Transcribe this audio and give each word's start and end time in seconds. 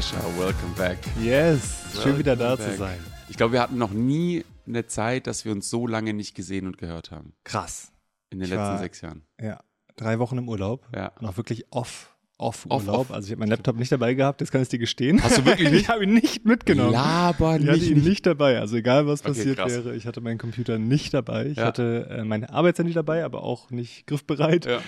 Sascha, 0.00 0.22
welcome 0.38 0.74
back. 0.76 0.98
Yes, 1.20 1.82
schön 1.92 1.96
Welcome 2.04 2.18
wieder 2.18 2.36
da 2.36 2.54
back. 2.56 2.70
zu 2.70 2.76
sein. 2.76 2.98
Ich 3.28 3.36
glaube, 3.36 3.54
wir 3.54 3.60
hatten 3.60 3.78
noch 3.78 3.90
nie 3.90 4.44
eine 4.66 4.86
Zeit, 4.86 5.26
dass 5.26 5.44
wir 5.44 5.50
uns 5.50 5.68
so 5.70 5.86
lange 5.88 6.12
nicht 6.14 6.34
gesehen 6.36 6.66
und 6.68 6.78
gehört 6.78 7.10
haben. 7.10 7.32
Krass. 7.42 7.90
In 8.30 8.38
den 8.38 8.44
Ich 8.44 8.50
letzten 8.50 8.62
war- 8.62 8.78
sechs 8.78 9.00
Jahren. 9.00 9.22
Ja, 9.40 9.60
drei 9.96 10.18
Wochen 10.20 10.38
im 10.38 10.48
Urlaub. 10.48 10.86
Ja. 10.94 11.10
Noch 11.20 11.36
wirklich 11.36 11.66
off. 11.70 12.14
Off, 12.40 12.66
Off, 12.68 12.86
Urlaub. 12.86 13.00
off. 13.00 13.10
Also 13.10 13.26
ich 13.26 13.32
habe 13.32 13.40
meinen 13.40 13.48
Laptop 13.50 13.76
nicht 13.76 13.90
dabei 13.90 14.14
gehabt, 14.14 14.40
das 14.40 14.52
kann 14.52 14.62
ich 14.62 14.68
dir 14.68 14.78
gestehen. 14.78 15.20
Hast 15.20 15.38
du 15.38 15.44
wirklich 15.44 15.68
nicht? 15.72 15.80
ich 15.82 15.88
habe 15.88 16.04
ihn 16.04 16.14
nicht 16.14 16.44
mitgenommen. 16.44 16.92
Laber 16.92 17.56
Ich 17.56 17.66
hatte 17.66 17.78
nicht. 17.80 17.90
ihn 17.90 18.04
nicht 18.04 18.24
dabei. 18.24 18.60
Also 18.60 18.76
egal, 18.76 19.08
was 19.08 19.20
Okay, 19.22 19.28
passiert 19.30 19.56
krass. 19.58 19.72
wäre, 19.72 19.96
ich 19.96 20.06
hatte 20.06 20.20
meinen 20.20 20.38
Computer 20.38 20.78
nicht 20.78 21.12
dabei. 21.12 21.46
Ich 21.46 21.56
Ja. 21.56 21.64
hatte 21.64 22.06
äh, 22.08 22.22
mein 22.24 22.44
Arbeitshandy 22.44 22.92
dabei, 22.92 23.24
aber 23.24 23.42
auch 23.42 23.70
nicht 23.70 24.06
griffbereit. 24.06 24.66
Ja. 24.66 24.78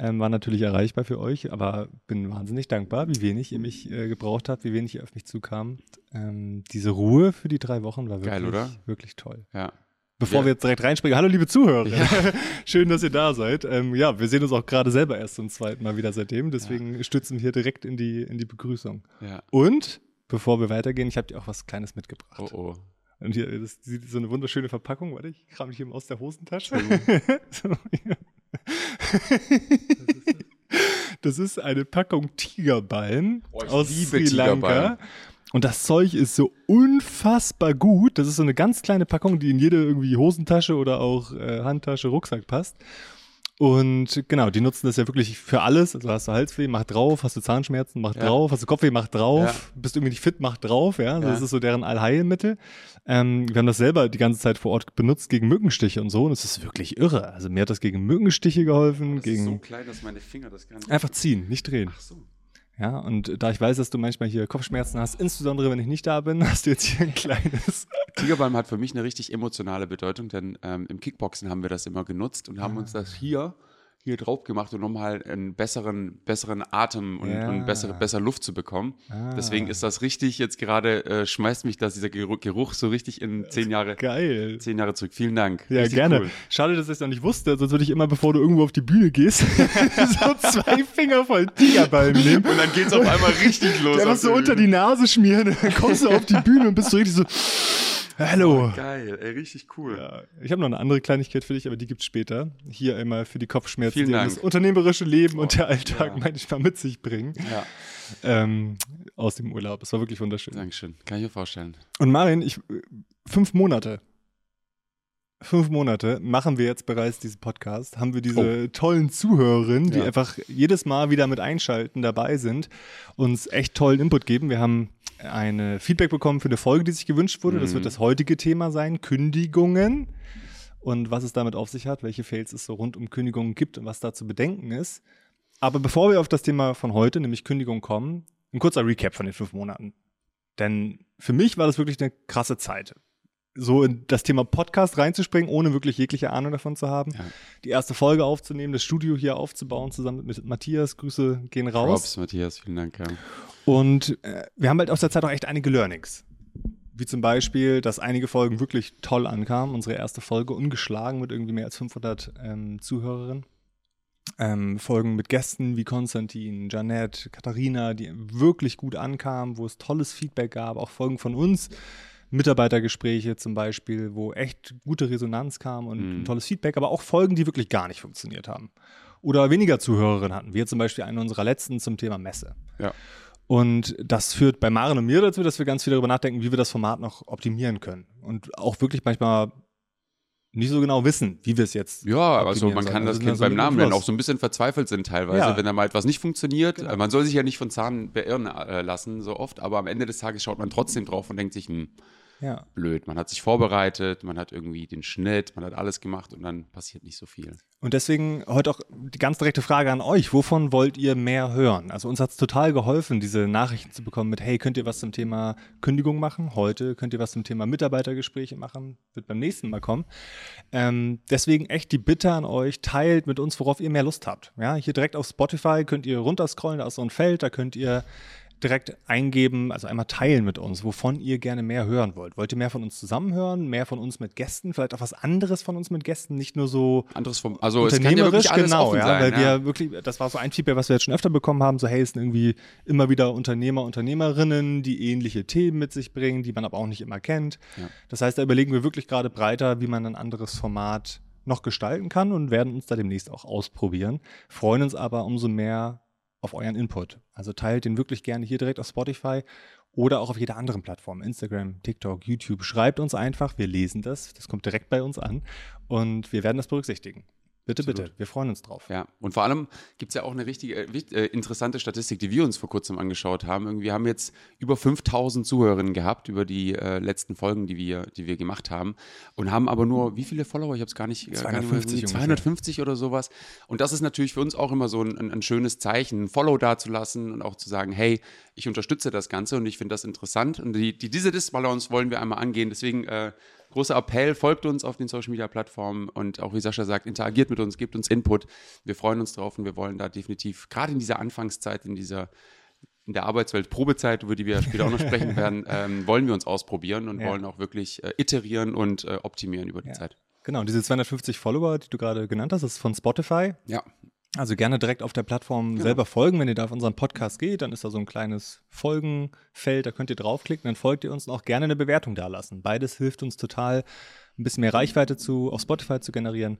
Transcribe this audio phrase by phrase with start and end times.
[0.00, 4.06] Ähm, war natürlich erreichbar für euch, aber bin wahnsinnig dankbar, wie wenig ihr mich äh,
[4.08, 5.82] gebraucht habt, wie wenig ihr auf mich zukamt.
[6.14, 9.44] Ähm, diese Ruhe für die drei Wochen war wirklich, Geil, wirklich toll.
[9.52, 9.72] ja.
[10.20, 10.46] Bevor Ja.
[10.46, 11.88] wir jetzt direkt reinspringen, hallo liebe Zuhörer.
[12.64, 13.64] Schön, dass ihr da seid.
[13.64, 17.04] Ähm, ja, wir sehen uns auch gerade selber erst zum zweiten Mal wieder seitdem, deswegen
[17.04, 19.04] stützen wir hier direkt in die, in die Begrüßung.
[19.20, 19.42] Ja.
[19.52, 22.40] Und bevor wir weitergehen, ich habe dir auch was Kleines mitgebracht.
[22.40, 22.74] Oh oh.
[23.20, 25.14] Und hier das sieht so eine wunderschöne Verpackung.
[25.14, 26.76] Warte, ich kram dich eben aus der Hosentasche.
[27.50, 27.70] so.
[31.22, 34.98] das ist eine Packung Tigerballen Oh, aus Sri Lanka.
[35.52, 38.18] Und das Zeug ist so unfassbar gut.
[38.18, 41.62] Das ist so eine ganz kleine Packung, die in jede irgendwie Hosentasche oder auch äh,
[41.62, 42.76] Handtasche, Rucksack passt.
[43.58, 45.96] Und genau, die nutzen das ja wirklich für alles.
[45.96, 48.26] Also hast du Halsweh, mach drauf, hast du Zahnschmerzen, mach Ja.
[48.26, 49.54] drauf, hast du Kopfweh, mach drauf, Ja.
[49.74, 51.18] bist irgendwie nicht fit, mach drauf, ja.
[51.18, 51.44] Das Ja.
[51.44, 52.56] ist so deren Allheilmittel.
[53.06, 56.24] Ähm, wir haben das selber die ganze Zeit vor Ort benutzt gegen Mückenstiche und so.
[56.26, 57.32] Und es ist wirklich irre.
[57.32, 60.50] Also mir hat das gegen Mückenstiche geholfen, Das gegen ist so klein, dass meine Finger
[60.50, 60.90] das gar nicht.
[60.90, 61.90] einfach ziehen, nicht drehen.
[61.92, 62.16] Ach so.
[62.78, 66.06] Ja, und da ich weiß, dass du manchmal hier Kopfschmerzen hast, insbesondere wenn ich nicht
[66.06, 67.88] da bin, hast du jetzt hier ein kleines.
[68.18, 71.86] Tigerbalm hat für mich eine richtig emotionale Bedeutung, denn ähm, im Kickboxen haben wir das
[71.86, 72.80] immer genutzt und haben Ah.
[72.80, 73.54] uns das hier
[74.04, 77.46] hier drauf gemacht, um nochmal einen besseren, besseren Atem und, Ja.
[77.50, 78.94] und bessere, besser Luft zu bekommen.
[79.10, 79.34] Ah.
[79.36, 83.44] Deswegen ist das richtig, jetzt gerade äh, schmeißt mich das, dieser Geruch, so richtig in
[83.50, 84.56] zehn Jahre, Geil.
[84.60, 85.12] zehn Jahre zurück.
[85.12, 85.66] Vielen Dank.
[85.68, 86.20] Ja, Richtig gerne.
[86.22, 86.30] Cool.
[86.48, 88.72] Schade, dass ich es noch nicht wusste, sonst würde ich immer, bevor du irgendwo auf
[88.72, 92.46] die Bühne gehst, so zwei Finger voll Tigerbalm nehmen.
[92.46, 94.00] Und dann geht's auf einmal richtig los.
[94.00, 96.96] Einfach so unter die Nase schmieren, dann kommst du auf die Bühne und bist so
[96.96, 97.24] richtig so,
[98.18, 98.72] hallo.
[98.74, 99.96] Geil, ey, richtig cool.
[99.98, 102.50] Ja, ich habe noch eine andere Kleinigkeit für dich, aber die gibt's später.
[102.68, 104.28] Hier einmal für die Kopfschmerzen, Vielen die Dank.
[104.34, 106.22] das unternehmerische Leben und der Alltag ja.
[106.22, 107.34] manchmal mit sich bringen.
[107.50, 107.66] Ja,
[108.22, 108.78] Ähm,
[109.16, 109.82] aus dem Urlaub.
[109.82, 110.54] Es war wirklich wunderschön.
[110.54, 110.96] Dankeschön.
[111.04, 111.76] Kann ich mir vorstellen.
[111.98, 112.58] Und Marin, ich,
[113.26, 114.00] fünf Monate.
[115.40, 120.04] Fünf Monate machen wir jetzt bereits diesen Podcast, haben wir diese tollen Zuhörerinnen, die Ja.
[120.06, 122.68] einfach jedes Mal wieder mit einschalten, dabei sind,
[123.14, 124.50] uns echt tollen Input geben.
[124.50, 124.88] Wir haben
[125.18, 127.60] eine Feedback bekommen für eine Folge, die sich gewünscht wurde.
[127.60, 127.74] Das Mhm.
[127.74, 130.08] wird das heutige Thema sein, Kündigungen
[130.80, 133.78] und was es damit auf sich hat, welche Fails es so rund um Kündigungen gibt
[133.78, 135.02] und was da zu bedenken ist.
[135.60, 139.26] Aber bevor wir auf das Thema von heute, nämlich Kündigung kommen, ein kurzer Recap von
[139.26, 139.92] den fünf Monaten.
[140.58, 142.94] Denn für mich war das wirklich eine krasse Zeit.
[143.60, 147.12] So in das Thema Podcast reinzuspringen, ohne wirklich jegliche Ahnung davon zu haben.
[147.12, 147.24] Ja.
[147.64, 150.96] Die erste Folge aufzunehmen, das Studio hier aufzubauen, zusammen mit Matthias.
[150.96, 152.00] Grüße gehen raus.
[152.00, 152.98] Props, Matthias, vielen Dank.
[152.98, 153.06] Ja.
[153.64, 156.24] Und äh, wir haben halt aus der Zeit auch echt einige Learnings.
[156.94, 159.74] Wie zum Beispiel, dass einige Folgen wirklich toll ankamen.
[159.74, 163.44] Unsere erste Folge ungeschlagen mit irgendwie mehr als 500 ähm, Zuhörerinnen.
[164.38, 170.12] Ähm, Folgen mit Gästen wie Konstantin, Janette, Katharina, die wirklich gut ankamen, wo es tolles
[170.12, 170.76] Feedback gab.
[170.76, 171.70] Auch Folgen von uns,
[172.30, 176.20] Mitarbeitergespräche zum Beispiel, wo echt gute Resonanz kam und Mhm.
[176.20, 178.70] ein tolles Feedback, aber auch Folgen, die wirklich gar nicht funktioniert haben.
[179.20, 180.54] Oder weniger Zuhörerinnen hatten.
[180.54, 182.54] Wir zum Beispiel eine unserer letzten zum Thema Messe.
[182.78, 182.92] ja.
[183.50, 186.52] Und das führt bei Maren und mir dazu, dass wir ganz viel darüber nachdenken, wie
[186.52, 188.06] wir das Format noch optimieren können.
[188.20, 189.50] Und auch wirklich manchmal
[190.52, 192.04] nicht so genau wissen, wie wir es jetzt.
[192.04, 195.06] Ja, also man kann das Kind beim Namen nennen, auch so ein bisschen verzweifelt sind
[195.06, 195.56] teilweise, Ja.
[195.56, 196.76] wenn da mal etwas nicht funktioniert.
[196.76, 196.94] Genau.
[196.96, 200.04] Man soll sich ja nicht von Zahn beirren äh, lassen, so oft, aber am Ende
[200.04, 201.88] des Tages schaut man trotzdem drauf und denkt sich, hm,
[202.40, 202.66] Ja.
[202.74, 203.06] blöd.
[203.06, 206.70] Man hat sich vorbereitet, man hat irgendwie den Schnitt, man hat alles gemacht und dann
[206.70, 207.56] passiert nicht so viel.
[207.80, 210.32] Und deswegen heute auch die ganz direkte Frage an euch.
[210.32, 211.90] Wovon wollt ihr mehr hören?
[211.92, 214.98] Also uns hat es total geholfen, diese Nachrichten zu bekommen mit, hey, könnt ihr was
[214.98, 216.54] zum Thema Kündigung machen?
[216.56, 218.98] Heute könnt ihr was zum Thema Mitarbeitergespräche machen?
[219.14, 220.04] Wird beim nächsten Mal kommen.
[220.72, 224.52] Ähm, deswegen echt die Bitte an euch, teilt mit uns, worauf ihr mehr Lust habt.
[224.56, 227.76] Ja, hier direkt auf Spotify könnt ihr runterscrollen, da ist so ein Feld, da könnt
[227.76, 228.04] ihr
[228.62, 232.36] direkt eingeben, also einmal teilen mit uns, wovon ihr gerne mehr hören wollt.
[232.36, 235.62] Wollt ihr mehr von uns zusammenhören, mehr von uns mit Gästen, vielleicht auch was anderes
[235.62, 238.64] von uns mit Gästen, nicht nur so Anderes vom, also es kann ja unternehmerisch, alles
[238.64, 239.22] genau, ja, sein.
[239.22, 239.38] weil ja.
[239.38, 241.86] wir wirklich, das war so ein Feedback, was wir jetzt schon öfter bekommen haben, so
[241.86, 246.52] hey, es sind irgendwie immer wieder Unternehmer, Unternehmerinnen, die ähnliche Themen mit sich bringen, die
[246.52, 247.58] man aber auch nicht immer kennt.
[247.76, 247.88] Ja.
[248.08, 252.08] Das heißt, da überlegen wir wirklich gerade breiter, wie man ein anderes Format noch gestalten
[252.08, 254.20] kann und werden uns da demnächst auch ausprobieren.
[254.48, 256.00] Freuen uns aber umso mehr
[256.40, 257.18] auf euren Input.
[257.34, 259.42] Also teilt den wirklich gerne hier direkt auf Spotify
[259.92, 262.62] oder auch auf jeder anderen Plattform, Instagram, TikTok, YouTube.
[262.64, 265.42] Schreibt uns einfach, wir lesen das, das kommt direkt bei uns an
[265.88, 267.24] und wir werden das berücksichtigen.
[267.68, 267.96] Bitte, Absolut.
[268.04, 268.18] bitte.
[268.18, 268.84] Wir freuen uns drauf.
[268.88, 269.68] Ja, und vor allem
[269.98, 272.98] gibt es ja auch eine richtige äh, äh, interessante Statistik, die wir uns vor kurzem
[272.98, 273.66] angeschaut haben.
[273.66, 278.06] Irgendwie wir haben jetzt über 5000 Zuhörerinnen gehabt über die äh, letzten Folgen, die wir,
[278.16, 278.96] die wir gemacht haben
[279.34, 280.74] und haben aber nur, wie viele Follower?
[280.74, 282.20] Ich habe es gar nicht, äh, gar nicht mehr- 250 ungefähr.
[282.20, 283.28] 250 oder sowas.
[283.66, 286.28] Und das ist natürlich für uns auch immer so ein, ein, ein schönes Zeichen, ein
[286.28, 288.20] Follow dazulassen und auch zu sagen, hey,
[288.54, 290.58] ich unterstütze das Ganze und ich finde das interessant.
[290.58, 292.70] Und die, die, diese Disbalance wollen wir einmal angehen.
[292.70, 293.32] Deswegen äh,
[293.70, 297.50] großer Appell, folgt uns auf den Social Media Plattformen und auch wie Sascha sagt, interagiert
[297.50, 298.46] mit uns, gebt uns Input.
[298.84, 302.30] Wir freuen uns drauf und wir wollen da definitiv, gerade in dieser Anfangszeit, in dieser
[303.06, 306.34] in der Arbeitswelt Probezeit, über die wir später auch noch sprechen werden, ähm, wollen wir
[306.34, 307.28] uns ausprobieren und Ja.
[307.30, 309.94] wollen auch wirklich äh, iterieren und äh, optimieren über die Ja.
[309.94, 310.16] Zeit.
[310.44, 313.54] Genau, diese 250 Follower, die du gerade genannt hast, das ist von Spotify.
[313.66, 313.82] Ja,
[314.36, 315.82] Also gerne direkt auf der Plattform Genau.
[315.82, 316.38] selber folgen.
[316.38, 319.90] Wenn ihr da auf unseren Podcast geht, dann ist da so ein kleines Folgenfeld, da
[319.92, 322.60] könnt ihr draufklicken, dann folgt ihr uns und auch gerne eine Bewertung dalassen.
[322.62, 323.84] Beides hilft uns total,
[324.38, 326.58] ein bisschen mehr Reichweite zu, auf Spotify zu generieren.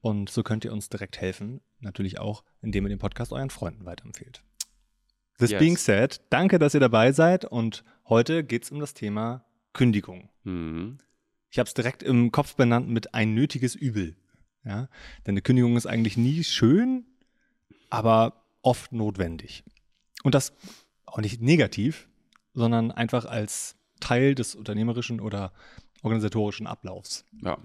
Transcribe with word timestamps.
Und 0.00 0.30
so 0.30 0.42
könnt 0.44 0.64
ihr 0.64 0.72
uns 0.72 0.88
direkt 0.88 1.20
helfen. 1.20 1.60
Natürlich 1.80 2.20
auch, 2.20 2.44
indem 2.62 2.84
ihr 2.86 2.90
den 2.90 3.00
Podcast 3.00 3.32
euren 3.32 3.50
Freunden 3.50 3.84
weiterempfehlt. 3.84 4.42
This 5.38 5.50
Yes. 5.50 5.58
being 5.58 5.76
said, 5.76 6.20
danke, 6.30 6.58
dass 6.60 6.74
ihr 6.74 6.80
dabei 6.80 7.10
seid. 7.12 7.44
Und 7.44 7.84
heute 8.08 8.44
geht 8.44 8.62
es 8.64 8.70
um 8.70 8.78
das 8.80 8.94
Thema 8.94 9.44
Kündigung. 9.72 10.30
mhm. 10.44 10.98
Ich 11.50 11.58
habe 11.58 11.66
es 11.66 11.72
direkt 11.74 12.02
im 12.02 12.30
Kopf 12.30 12.56
benannt 12.56 12.88
mit 12.90 13.14
ein 13.14 13.32
nötiges 13.34 13.74
Übel. 13.74 14.16
Ja? 14.64 14.88
Denn 15.26 15.32
eine 15.32 15.42
Kündigung 15.42 15.76
ist 15.76 15.86
eigentlich 15.86 16.16
nie 16.16 16.44
schön, 16.44 17.06
aber 17.90 18.44
oft 18.62 18.92
notwendig. 18.92 19.64
Und 20.22 20.34
das 20.34 20.52
auch 21.06 21.18
nicht 21.18 21.40
negativ, 21.40 22.08
sondern 22.54 22.90
einfach 22.90 23.24
als 23.24 23.76
Teil 24.00 24.34
des 24.34 24.54
unternehmerischen 24.54 25.20
oder 25.20 25.52
organisatorischen 26.02 26.66
Ablaufs. 26.66 27.24
Ja. 27.42 27.58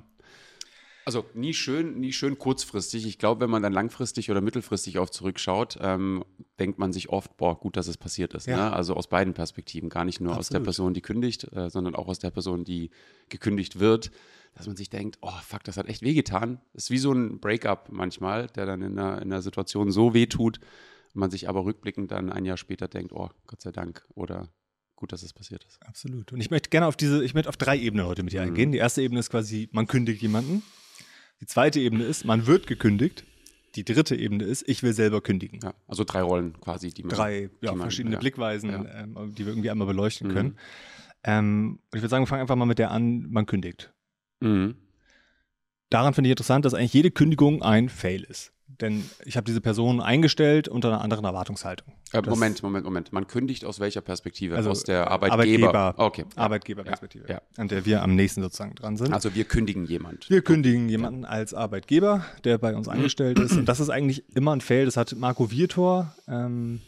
Also 1.06 1.26
nie 1.34 1.54
schön, 1.54 2.00
nie 2.00 2.14
schön 2.14 2.38
kurzfristig. 2.38 3.06
Ich 3.06 3.18
glaube, 3.18 3.42
wenn 3.42 3.50
man 3.50 3.62
dann 3.62 3.74
langfristig 3.74 4.32
oder 4.32 4.42
mittelfristig 4.42 5.00
auf 5.00 5.12
zurückschaut, 5.12 5.78
ähm, 5.82 6.24
denkt 6.60 6.80
man 6.80 6.94
sich 6.94 7.10
oft, 7.10 7.36
boah, 7.38 7.60
gut, 7.60 7.76
dass 7.78 7.88
es 7.88 7.98
passiert 7.98 8.34
ist. 8.34 8.48
Ja. 8.48 8.58
Ne? 8.58 8.74
Also 8.74 8.96
aus 8.96 9.08
beiden 9.08 9.34
Perspektiven, 9.34 9.90
gar 9.90 10.06
nicht 10.06 10.22
nur 10.22 10.32
aus 10.38 10.50
der 10.50 10.58
Absolut. 10.58 10.66
Person, 10.66 10.94
die 10.94 11.02
kündigt, 11.02 11.52
äh, 11.54 11.70
sondern 11.70 11.96
auch 11.96 12.08
aus 12.08 12.20
der 12.20 12.32
Person, 12.32 12.64
die 12.64 12.92
gekündigt 13.30 13.80
wird, 13.80 14.12
dass 14.56 14.68
man 14.68 14.76
sich 14.76 14.90
denkt, 14.90 15.18
oh 15.22 15.32
fuck, 15.44 15.64
das 15.64 15.78
hat 15.78 15.88
echt 15.88 16.04
wehgetan. 16.04 16.62
Ist 16.74 16.90
wie 16.90 16.98
so 16.98 17.12
ein 17.12 17.40
Breakup 17.40 17.90
manchmal, 17.92 18.48
der 18.48 18.66
dann 18.66 18.82
in 18.82 18.98
einer, 18.98 19.22
in 19.22 19.32
einer 19.32 19.42
Situation 19.42 19.92
so 19.92 20.14
wehtut, 20.14 20.60
man 21.14 21.32
sich 21.32 21.50
aber 21.50 21.66
rückblickend 21.66 22.12
dann 22.12 22.32
ein 22.32 22.46
Jahr 22.46 22.58
später 22.58 22.88
denkt, 22.88 23.14
oh, 23.14 23.30
Gott 23.48 23.62
sei 23.62 23.72
Dank 23.72 24.06
oder 24.16 24.50
gut, 24.96 25.12
dass 25.12 25.24
es 25.24 25.34
passiert 25.34 25.66
ist. 25.66 25.82
Absolut. 25.86 26.32
Und 26.32 26.40
ich 26.40 26.50
möchte 26.50 26.70
gerne 26.70 26.88
auf 26.88 26.96
diese, 26.96 27.24
ich 27.24 27.34
möchte 27.34 27.50
auf 27.50 27.58
drei 27.58 27.78
Ebenen 27.78 28.06
heute 28.06 28.24
mit 28.24 28.34
dir 28.34 28.42
eingehen. 28.42 28.72
Die 28.72 28.78
erste 28.78 29.02
Ebene 29.02 29.20
ist 29.20 29.30
quasi, 29.30 29.70
man 29.72 29.86
kündigt 29.88 30.22
jemanden. 30.22 30.64
Die 31.42 31.46
zweite 31.46 31.80
Ebene 31.80 32.04
ist, 32.04 32.26
man 32.26 32.48
wird 32.48 32.68
gekündigt. 32.68 33.26
Die 33.76 33.84
dritte 33.84 34.16
Ebene 34.16 34.44
ist, 34.44 34.68
ich 34.70 34.84
will 34.84 34.94
selber 34.94 35.20
kündigen. 35.22 35.60
Ja, 35.64 35.74
also 35.88 36.04
drei 36.04 36.22
Rollen 36.22 36.54
quasi, 36.62 36.90
die 36.94 37.04
man 37.04 37.10
drei 37.16 37.50
die 37.62 37.66
ja, 37.66 37.72
man- 37.72 37.82
verschiedene 37.82 38.16
ja. 38.16 38.20
Blickweisen, 38.20 38.70
ähm, 38.96 39.34
die 39.36 39.46
wir 39.46 39.52
irgendwie 39.52 39.72
einmal 39.72 39.88
beleuchten 39.88 40.28
Mhm. 40.30 40.34
können. 40.34 40.58
Ähm, 41.24 41.80
und 41.92 41.98
ich 41.98 42.02
würde 42.02 42.10
sagen, 42.10 42.24
wir 42.24 42.28
fangen 42.28 42.42
einfach 42.42 42.56
mal 42.56 42.66
mit 42.66 42.80
der 42.80 42.92
an, 42.92 43.26
man 43.32 43.46
kündigt. 43.46 43.92
Mhm. 44.42 44.76
Daran 45.90 46.14
finde 46.14 46.28
ich 46.30 46.32
interessant, 46.32 46.66
dass 46.66 46.74
eigentlich 46.74 46.94
jede 46.94 47.12
Kündigung 47.12 47.62
ein 47.64 47.90
Fail 47.90 48.24
ist. 48.24 48.52
Denn 48.82 49.04
ich 49.26 49.38
habe 49.38 49.46
diese 49.46 49.62
Person 49.62 50.02
eingestellt 50.02 50.68
unter 50.68 50.88
einer 50.90 51.02
anderen 51.02 51.26
Erwartungshaltung. 51.26 51.94
Äh, 52.12 52.22
Moment, 52.28 52.64
Moment, 52.64 52.86
Moment. 52.86 53.14
Man 53.14 53.28
kündigt 53.28 53.66
aus 53.66 53.80
welcher 53.80 54.02
Perspektive? 54.02 54.56
Also, 54.56 54.72
aus 54.72 54.84
der 54.84 55.12
Arbeitgeber. 55.12 55.70
Arbeitgeber- 55.74 55.94
Okay. 55.98 56.26
ja. 56.36 56.42
Arbeitgeberperspektive, 56.44 57.26
Ja, 57.30 57.42
an 57.58 57.68
der 57.68 57.86
wir 57.86 58.02
am 58.02 58.16
nächsten 58.16 58.42
sozusagen 58.42 58.74
dran 58.76 58.98
sind. 58.98 59.14
Also 59.14 59.36
wir 59.36 59.44
kündigen 59.46 59.86
jemand. 59.86 60.30
wir 60.30 60.42
kündigen 60.42 60.90
jemanden 60.90 61.24
als 61.26 61.54
Arbeitgeber, 61.54 62.26
der 62.44 62.58
bei 62.58 62.76
uns 62.76 62.88
angestellt 62.88 63.40
ist. 63.40 63.52
Und 63.56 63.66
das 63.66 63.80
ist 63.80 63.90
eigentlich 63.90 64.24
immer 64.36 64.56
ein 64.56 64.62
Fail. 64.62 64.86
Das 64.86 64.98
hat 64.98 65.16
Marco 65.18 65.52
Vietor, 65.52 66.14
ähm, 66.28 66.82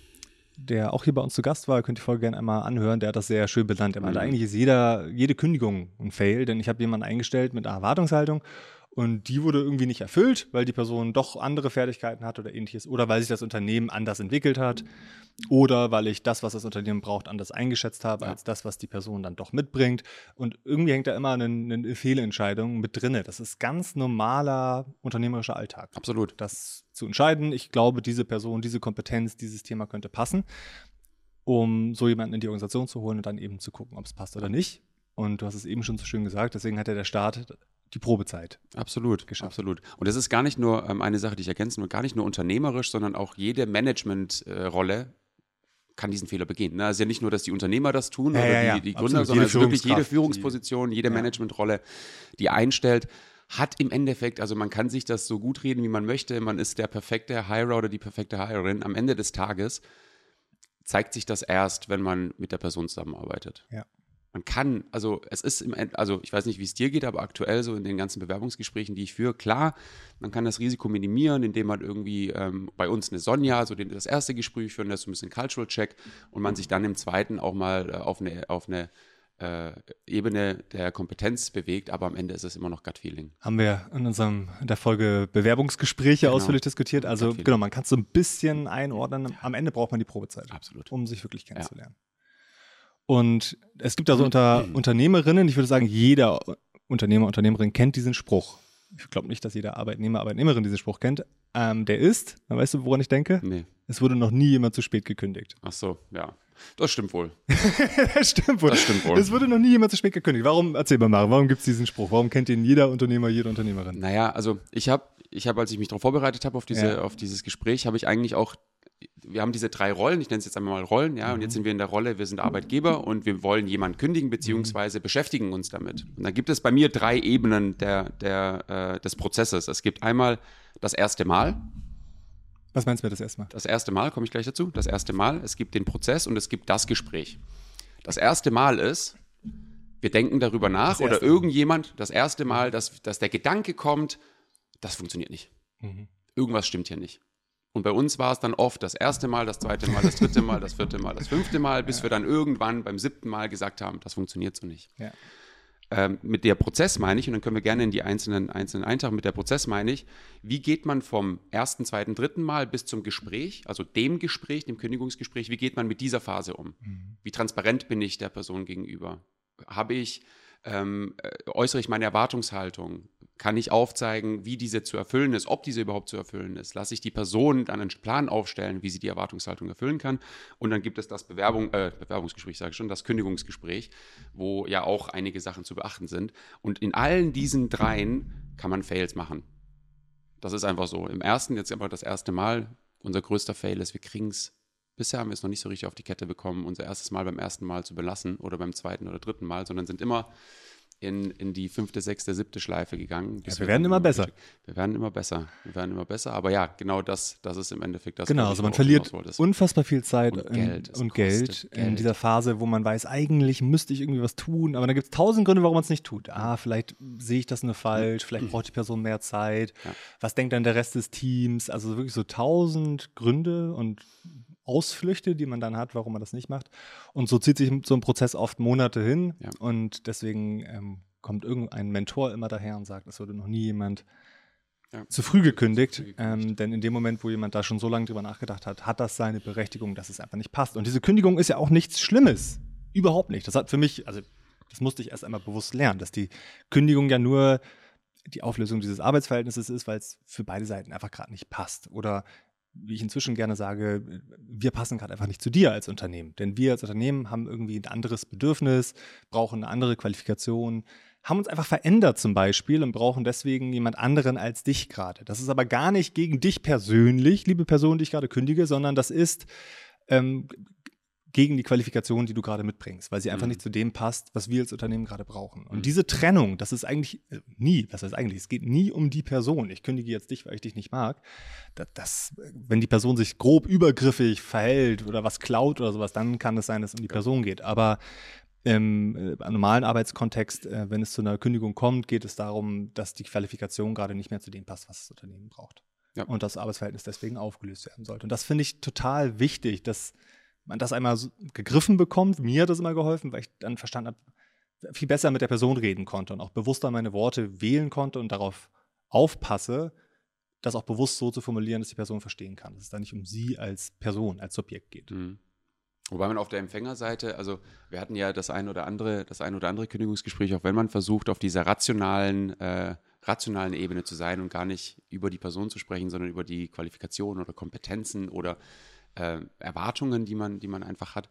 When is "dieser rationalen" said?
321.39-322.60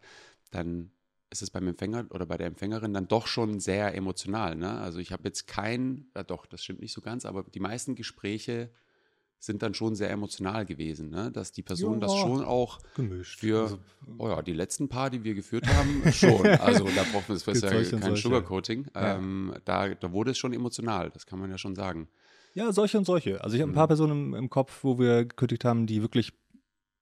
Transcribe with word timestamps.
dann 0.51 0.91
ist 1.29 1.41
es 1.41 1.49
beim 1.49 1.67
Empfänger 1.67 2.05
oder 2.11 2.25
bei 2.25 2.37
der 2.37 2.47
Empfängerin 2.47 2.93
dann 2.93 3.07
doch 3.07 3.27
schon 3.27 3.59
sehr 3.59 3.95
emotional. 3.95 4.55
Ne? 4.55 4.79
Also 4.79 4.99
ich 4.99 5.11
habe 5.11 5.23
jetzt 5.25 5.47
kein, 5.47 6.07
ja 6.15 6.23
doch, 6.23 6.45
das 6.45 6.63
stimmt 6.63 6.81
nicht 6.81 6.93
so 6.93 7.01
ganz, 7.01 7.25
aber 7.25 7.43
die 7.43 7.59
meisten 7.59 7.95
Gespräche 7.95 8.69
sind 9.39 9.61
dann 9.61 9.73
schon 9.73 9.95
sehr 9.95 10.09
emotional 10.09 10.65
gewesen, 10.65 11.09
ne? 11.09 11.31
dass 11.31 11.51
die 11.51 11.61
Person 11.61 11.95
ja, 11.95 11.99
das 12.07 12.15
schon 12.15 12.43
auch 12.43 12.79
gemischt. 12.95 13.39
für, 13.39 13.63
also, 13.63 13.79
oh 14.17 14.29
ja, 14.29 14.41
die 14.41 14.53
letzten 14.53 14.87
paar, 14.87 15.09
die 15.09 15.23
wir 15.23 15.35
geführt 15.35 15.67
haben, 15.67 16.11
schon. 16.11 16.45
Also 16.59 16.85
da 16.85 17.03
brauchen 17.03 17.27
wir 17.27 17.35
das 17.35 17.61
ja 17.61 17.99
kein 17.99 18.15
Sugarcoating. 18.15 18.87
Ja. 18.95 19.17
Ähm, 19.17 19.53
da, 19.65 19.93
da 19.93 20.11
wurde 20.11 20.31
es 20.31 20.37
schon 20.37 20.53
emotional, 20.53 21.11
das 21.11 21.25
kann 21.25 21.39
man 21.39 21.51
ja 21.51 21.57
schon 21.57 21.75
sagen. 21.75 22.07
Ja, 22.53 22.71
solche 22.71 22.97
und 22.97 23.05
solche. 23.05 23.43
Also 23.43 23.55
ich 23.55 23.61
habe 23.61 23.71
ein 23.71 23.75
paar 23.75 23.85
mhm. 23.85 23.89
Personen 23.89 24.11
im, 24.11 24.33
im, 24.33 24.49
Kopf, 24.49 24.83
wo 24.83 24.97
wir 24.97 25.25
gekündigt 25.25 25.65
haben, 25.65 25.85
die 25.85 26.01
wirklich 26.01 26.33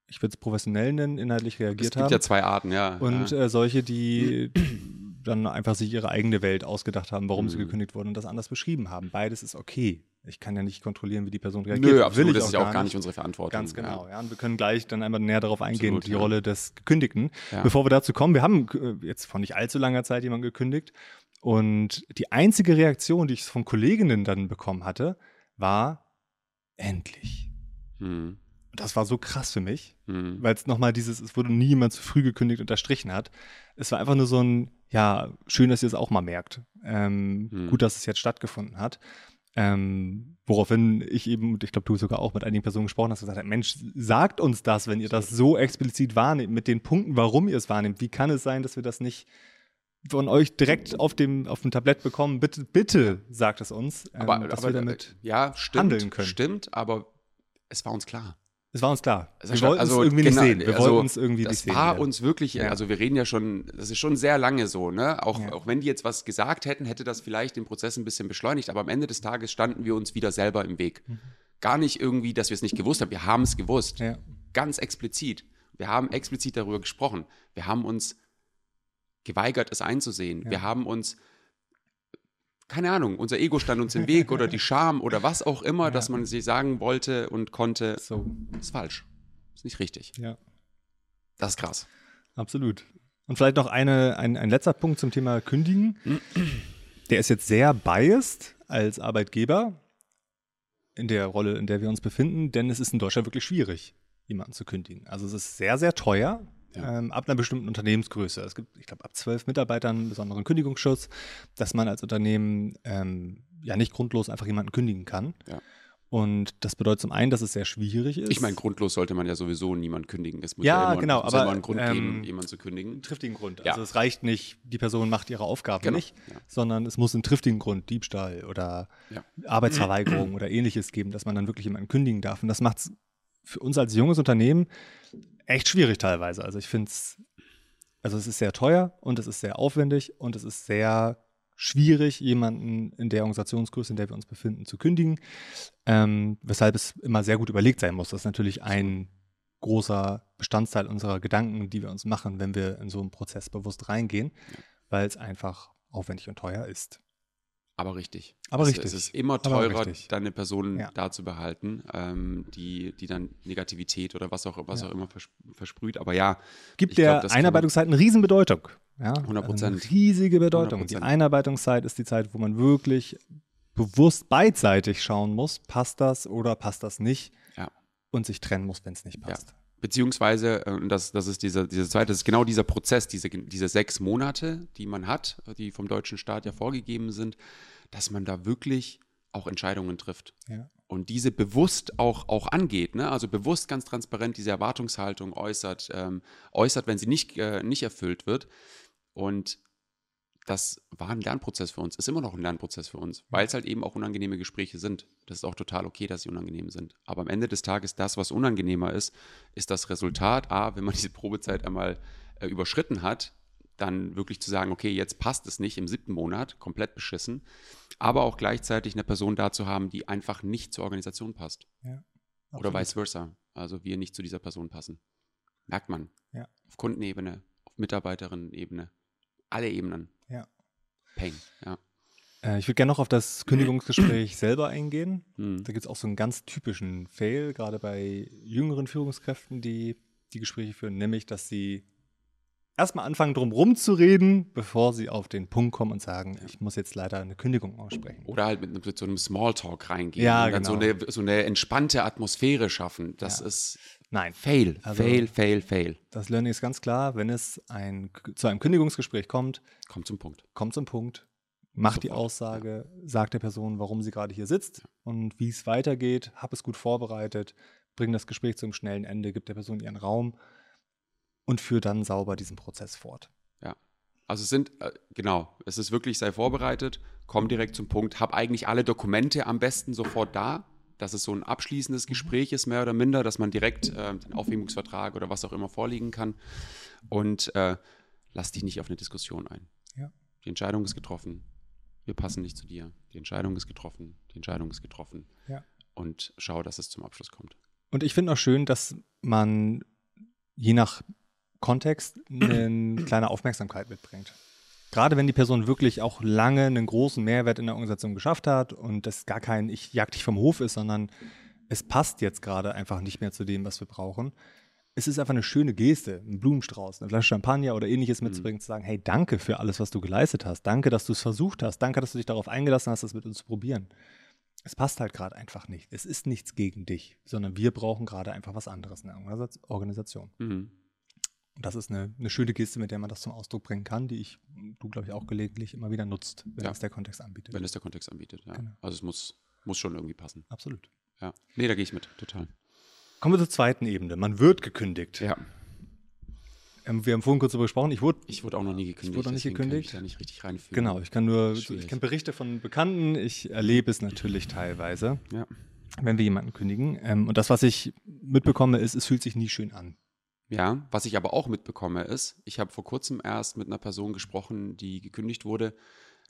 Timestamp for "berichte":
352.02-352.34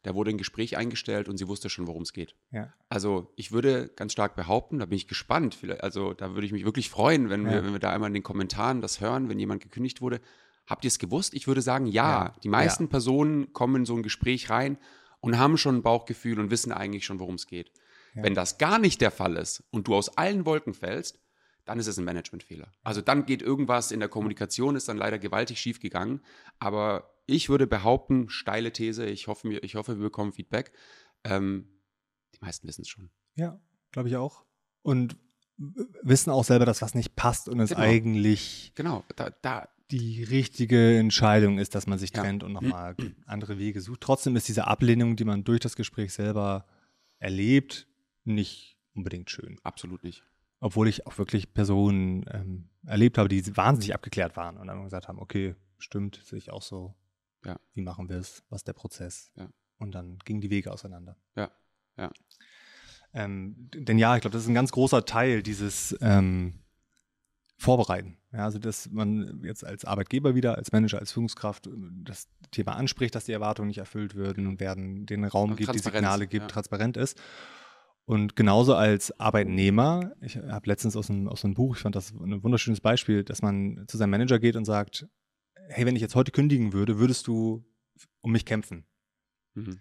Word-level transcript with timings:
Da 0.03 0.13
wurde 0.15 0.31
ein 0.31 0.37
Gespräch 0.37 0.75
eingestellt 0.75 1.29
und 1.29 1.37
sie 1.37 1.47
wusste 1.47 1.69
schon, 1.69 1.87
worum 1.87 2.01
es 2.03 2.11
geht. 2.11 2.35
Ja. 2.51 2.73
Also 2.89 3.31
ich 3.37 3.53
würde 3.53 3.87
ganz 3.95 4.11
stark 4.11 4.35
behaupten, 4.35 4.79
da 4.79 4.85
bin 4.85 4.97
ich 4.97 5.07
gespannt, 5.07 5.57
also 5.79 6.13
da 6.13 6.33
würde 6.33 6.45
ich 6.45 6.51
mich 6.51 6.65
wirklich 6.65 6.89
freuen, 6.89 7.29
wenn, 7.29 7.45
wir, 7.45 7.53
Ja. 7.53 7.63
wenn 7.63 7.71
wir 7.71 7.79
da 7.79 7.91
einmal 7.91 8.09
in 8.09 8.13
den 8.13 8.23
Kommentaren 8.23 8.81
das 8.81 8.99
hören, 8.99 9.29
wenn 9.29 9.39
jemand 9.39 9.63
gekündigt 9.63 10.01
wurde. 10.01 10.19
Habt 10.67 10.83
ihr 10.83 10.89
es 10.89 10.99
gewusst? 10.99 11.33
Ich 11.33 11.47
würde 11.47 11.61
sagen, 11.61 11.85
ja. 11.85 12.25
Ja. 12.25 12.35
Die 12.43 12.49
meisten 12.49 12.89
Personen 12.89 13.53
kommen 13.53 13.77
in 13.77 13.85
so 13.85 13.95
ein 13.95 14.03
Gespräch 14.03 14.49
rein 14.49 14.77
und 15.21 15.37
haben 15.37 15.57
schon 15.57 15.77
ein 15.77 15.83
Bauchgefühl 15.83 16.37
und 16.39 16.51
wissen 16.51 16.73
eigentlich 16.73 17.05
schon, 17.05 17.19
worum 17.19 17.35
es 17.35 17.47
geht. 17.47 17.71
Wenn 18.15 18.35
das 18.35 18.57
gar 18.59 18.77
nicht 18.77 19.01
der 19.01 19.09
Fall 19.09 19.37
ist 19.37 19.63
und 19.71 19.87
du 19.87 19.95
aus 19.95 20.17
allen 20.17 20.45
Wolken 20.45 20.73
fällst, 20.75 21.19
dann 21.65 21.79
ist 21.79 21.87
es 21.87 21.97
ein 21.97 22.05
Managementfehler. 22.05 22.71
Also 22.83 23.01
dann 23.01 23.25
geht 23.25 23.41
irgendwas 23.41 23.91
in 23.91 23.99
der 23.99 24.09
Kommunikation, 24.09 24.75
ist 24.75 24.87
dann 24.89 24.97
leider 24.97 25.17
gewaltig 25.19 25.59
schief 25.59 25.79
gegangen. 25.79 26.21
Aber 26.59 27.13
ich 27.25 27.47
würde 27.49 27.67
behaupten, 27.67 28.29
steile 28.29 28.71
These, 28.73 29.05
ich 29.05 29.27
hoffe, 29.27 29.49
wir- 29.49 29.63
ich 29.63 29.75
hoffe 29.75 29.95
wir 29.97 30.03
bekommen 30.03 30.33
Feedback. 30.33 30.71
Ähm, 31.23 31.67
die 32.35 32.39
meisten 32.41 32.67
wissen 32.67 32.81
es 32.81 32.89
schon. 32.89 33.09
Ja, 33.35 33.59
glaube 33.91 34.09
ich 34.09 34.15
auch. 34.17 34.43
Und 34.81 35.15
wissen 35.57 36.31
auch 36.31 36.43
selber, 36.43 36.65
dass 36.65 36.81
was 36.81 36.95
nicht 36.95 37.15
passt 37.15 37.47
und 37.47 37.59
es 37.59 37.69
Genau. 37.69 37.81
eigentlich 37.81 38.71
Genau, 38.75 39.05
da, 39.15 39.29
da 39.29 39.69
die 39.91 40.23
richtige 40.23 40.97
Entscheidung 40.97 41.59
ist, 41.59 41.75
dass 41.75 41.85
man 41.87 41.99
sich 41.99 42.09
Ja. 42.13 42.21
trennt 42.23 42.43
und 42.43 42.51
nochmal 42.53 42.95
andere 43.27 43.59
Wege 43.59 43.79
sucht. 43.79 44.01
Trotzdem 44.01 44.35
ist 44.35 44.47
diese 44.47 44.65
Ablehnung, 44.67 45.15
die 45.15 45.23
man 45.25 45.43
durch 45.43 45.59
das 45.59 45.75
Gespräch 45.75 46.11
selber 46.13 46.65
erlebt, 47.19 47.87
nicht 48.25 48.77
unbedingt 48.95 49.29
schön. 49.29 49.59
absolut 49.63 50.03
nicht. 50.03 50.23
Obwohl 50.63 50.87
ich 50.87 51.05
auch 51.05 51.17
wirklich 51.17 51.53
Personen 51.53 52.23
ähm, 52.31 52.69
erlebt 52.85 53.17
habe, 53.17 53.27
die 53.27 53.57
wahnsinnig 53.57 53.93
abgeklärt 53.93 54.37
waren 54.37 54.55
und 54.55 54.67
dann 54.67 54.81
gesagt 54.85 55.09
haben, 55.09 55.19
okay, 55.19 55.55
stimmt, 55.77 56.21
sehe 56.23 56.37
ich 56.37 56.51
auch 56.51 56.61
so. 56.61 56.95
Ja. 57.43 57.59
Wie 57.73 57.81
machen 57.81 58.07
wir 58.07 58.15
es? 58.15 58.43
Was 58.47 58.61
ist 58.61 58.67
der 58.69 58.73
Prozess? 58.73 59.33
Ja. 59.35 59.49
Und 59.77 59.91
dann 59.93 60.19
gingen 60.19 60.39
die 60.39 60.49
Wege 60.49 60.71
auseinander. 60.71 61.17
Ja, 61.35 61.51
ja. 61.97 62.09
Ähm, 63.13 63.69
denn 63.73 63.97
ja, 63.97 64.15
ich 64.15 64.21
glaube, 64.21 64.31
das 64.31 64.43
ist 64.43 64.47
ein 64.47 64.53
ganz 64.53 64.71
großer 64.71 65.03
Teil 65.03 65.43
dieses 65.43 65.97
ähm, 65.99 66.53
Vorbereiten. 67.57 68.17
Ja, 68.31 68.45
also, 68.45 68.57
dass 68.57 68.89
man 68.89 69.41
jetzt 69.43 69.65
als 69.65 69.83
Arbeitgeber 69.83 70.33
wieder, 70.33 70.57
als 70.57 70.71
Manager, 70.71 70.99
als 70.99 71.11
Führungskraft 71.11 71.67
äh, 71.67 71.71
das 72.05 72.29
Thema 72.51 72.77
anspricht, 72.77 73.15
dass 73.15 73.25
die 73.25 73.33
Erwartungen 73.33 73.67
nicht 73.67 73.79
erfüllt 73.79 74.15
würden, 74.15 74.61
werden, 74.61 75.05
den 75.05 75.25
Raum 75.25 75.51
Und 75.51 75.57
gibt, 75.57 75.75
die 75.75 75.79
Signale 75.79 76.25
gibt, 76.25 76.51
transparent 76.51 76.95
ist. 76.95 77.21
Und 78.05 78.35
genauso 78.35 78.75
als 78.75 79.17
Arbeitnehmer, 79.19 80.13
ich 80.21 80.37
habe 80.37 80.67
letztens 80.67 80.95
aus 80.97 81.09
einem, 81.09 81.29
aus 81.29 81.45
einem 81.45 81.53
Buch, 81.53 81.75
ich 81.75 81.81
fand 81.81 81.95
das 81.95 82.11
ein 82.11 82.43
wunderschönes 82.43 82.81
Beispiel, 82.81 83.23
dass 83.23 83.41
man 83.41 83.85
zu 83.87 83.97
seinem 83.97 84.09
Manager 84.11 84.39
geht 84.39 84.55
und 84.55 84.65
sagt, 84.65 85.07
hey, 85.69 85.85
wenn 85.85 85.95
ich 85.95 86.01
jetzt 86.01 86.15
heute 86.15 86.31
kündigen 86.31 86.73
würde, 86.73 86.99
würdest 86.99 87.27
du 87.27 87.65
um 88.21 88.31
mich 88.31 88.45
kämpfen? 88.45 88.85
Mhm. 89.53 89.79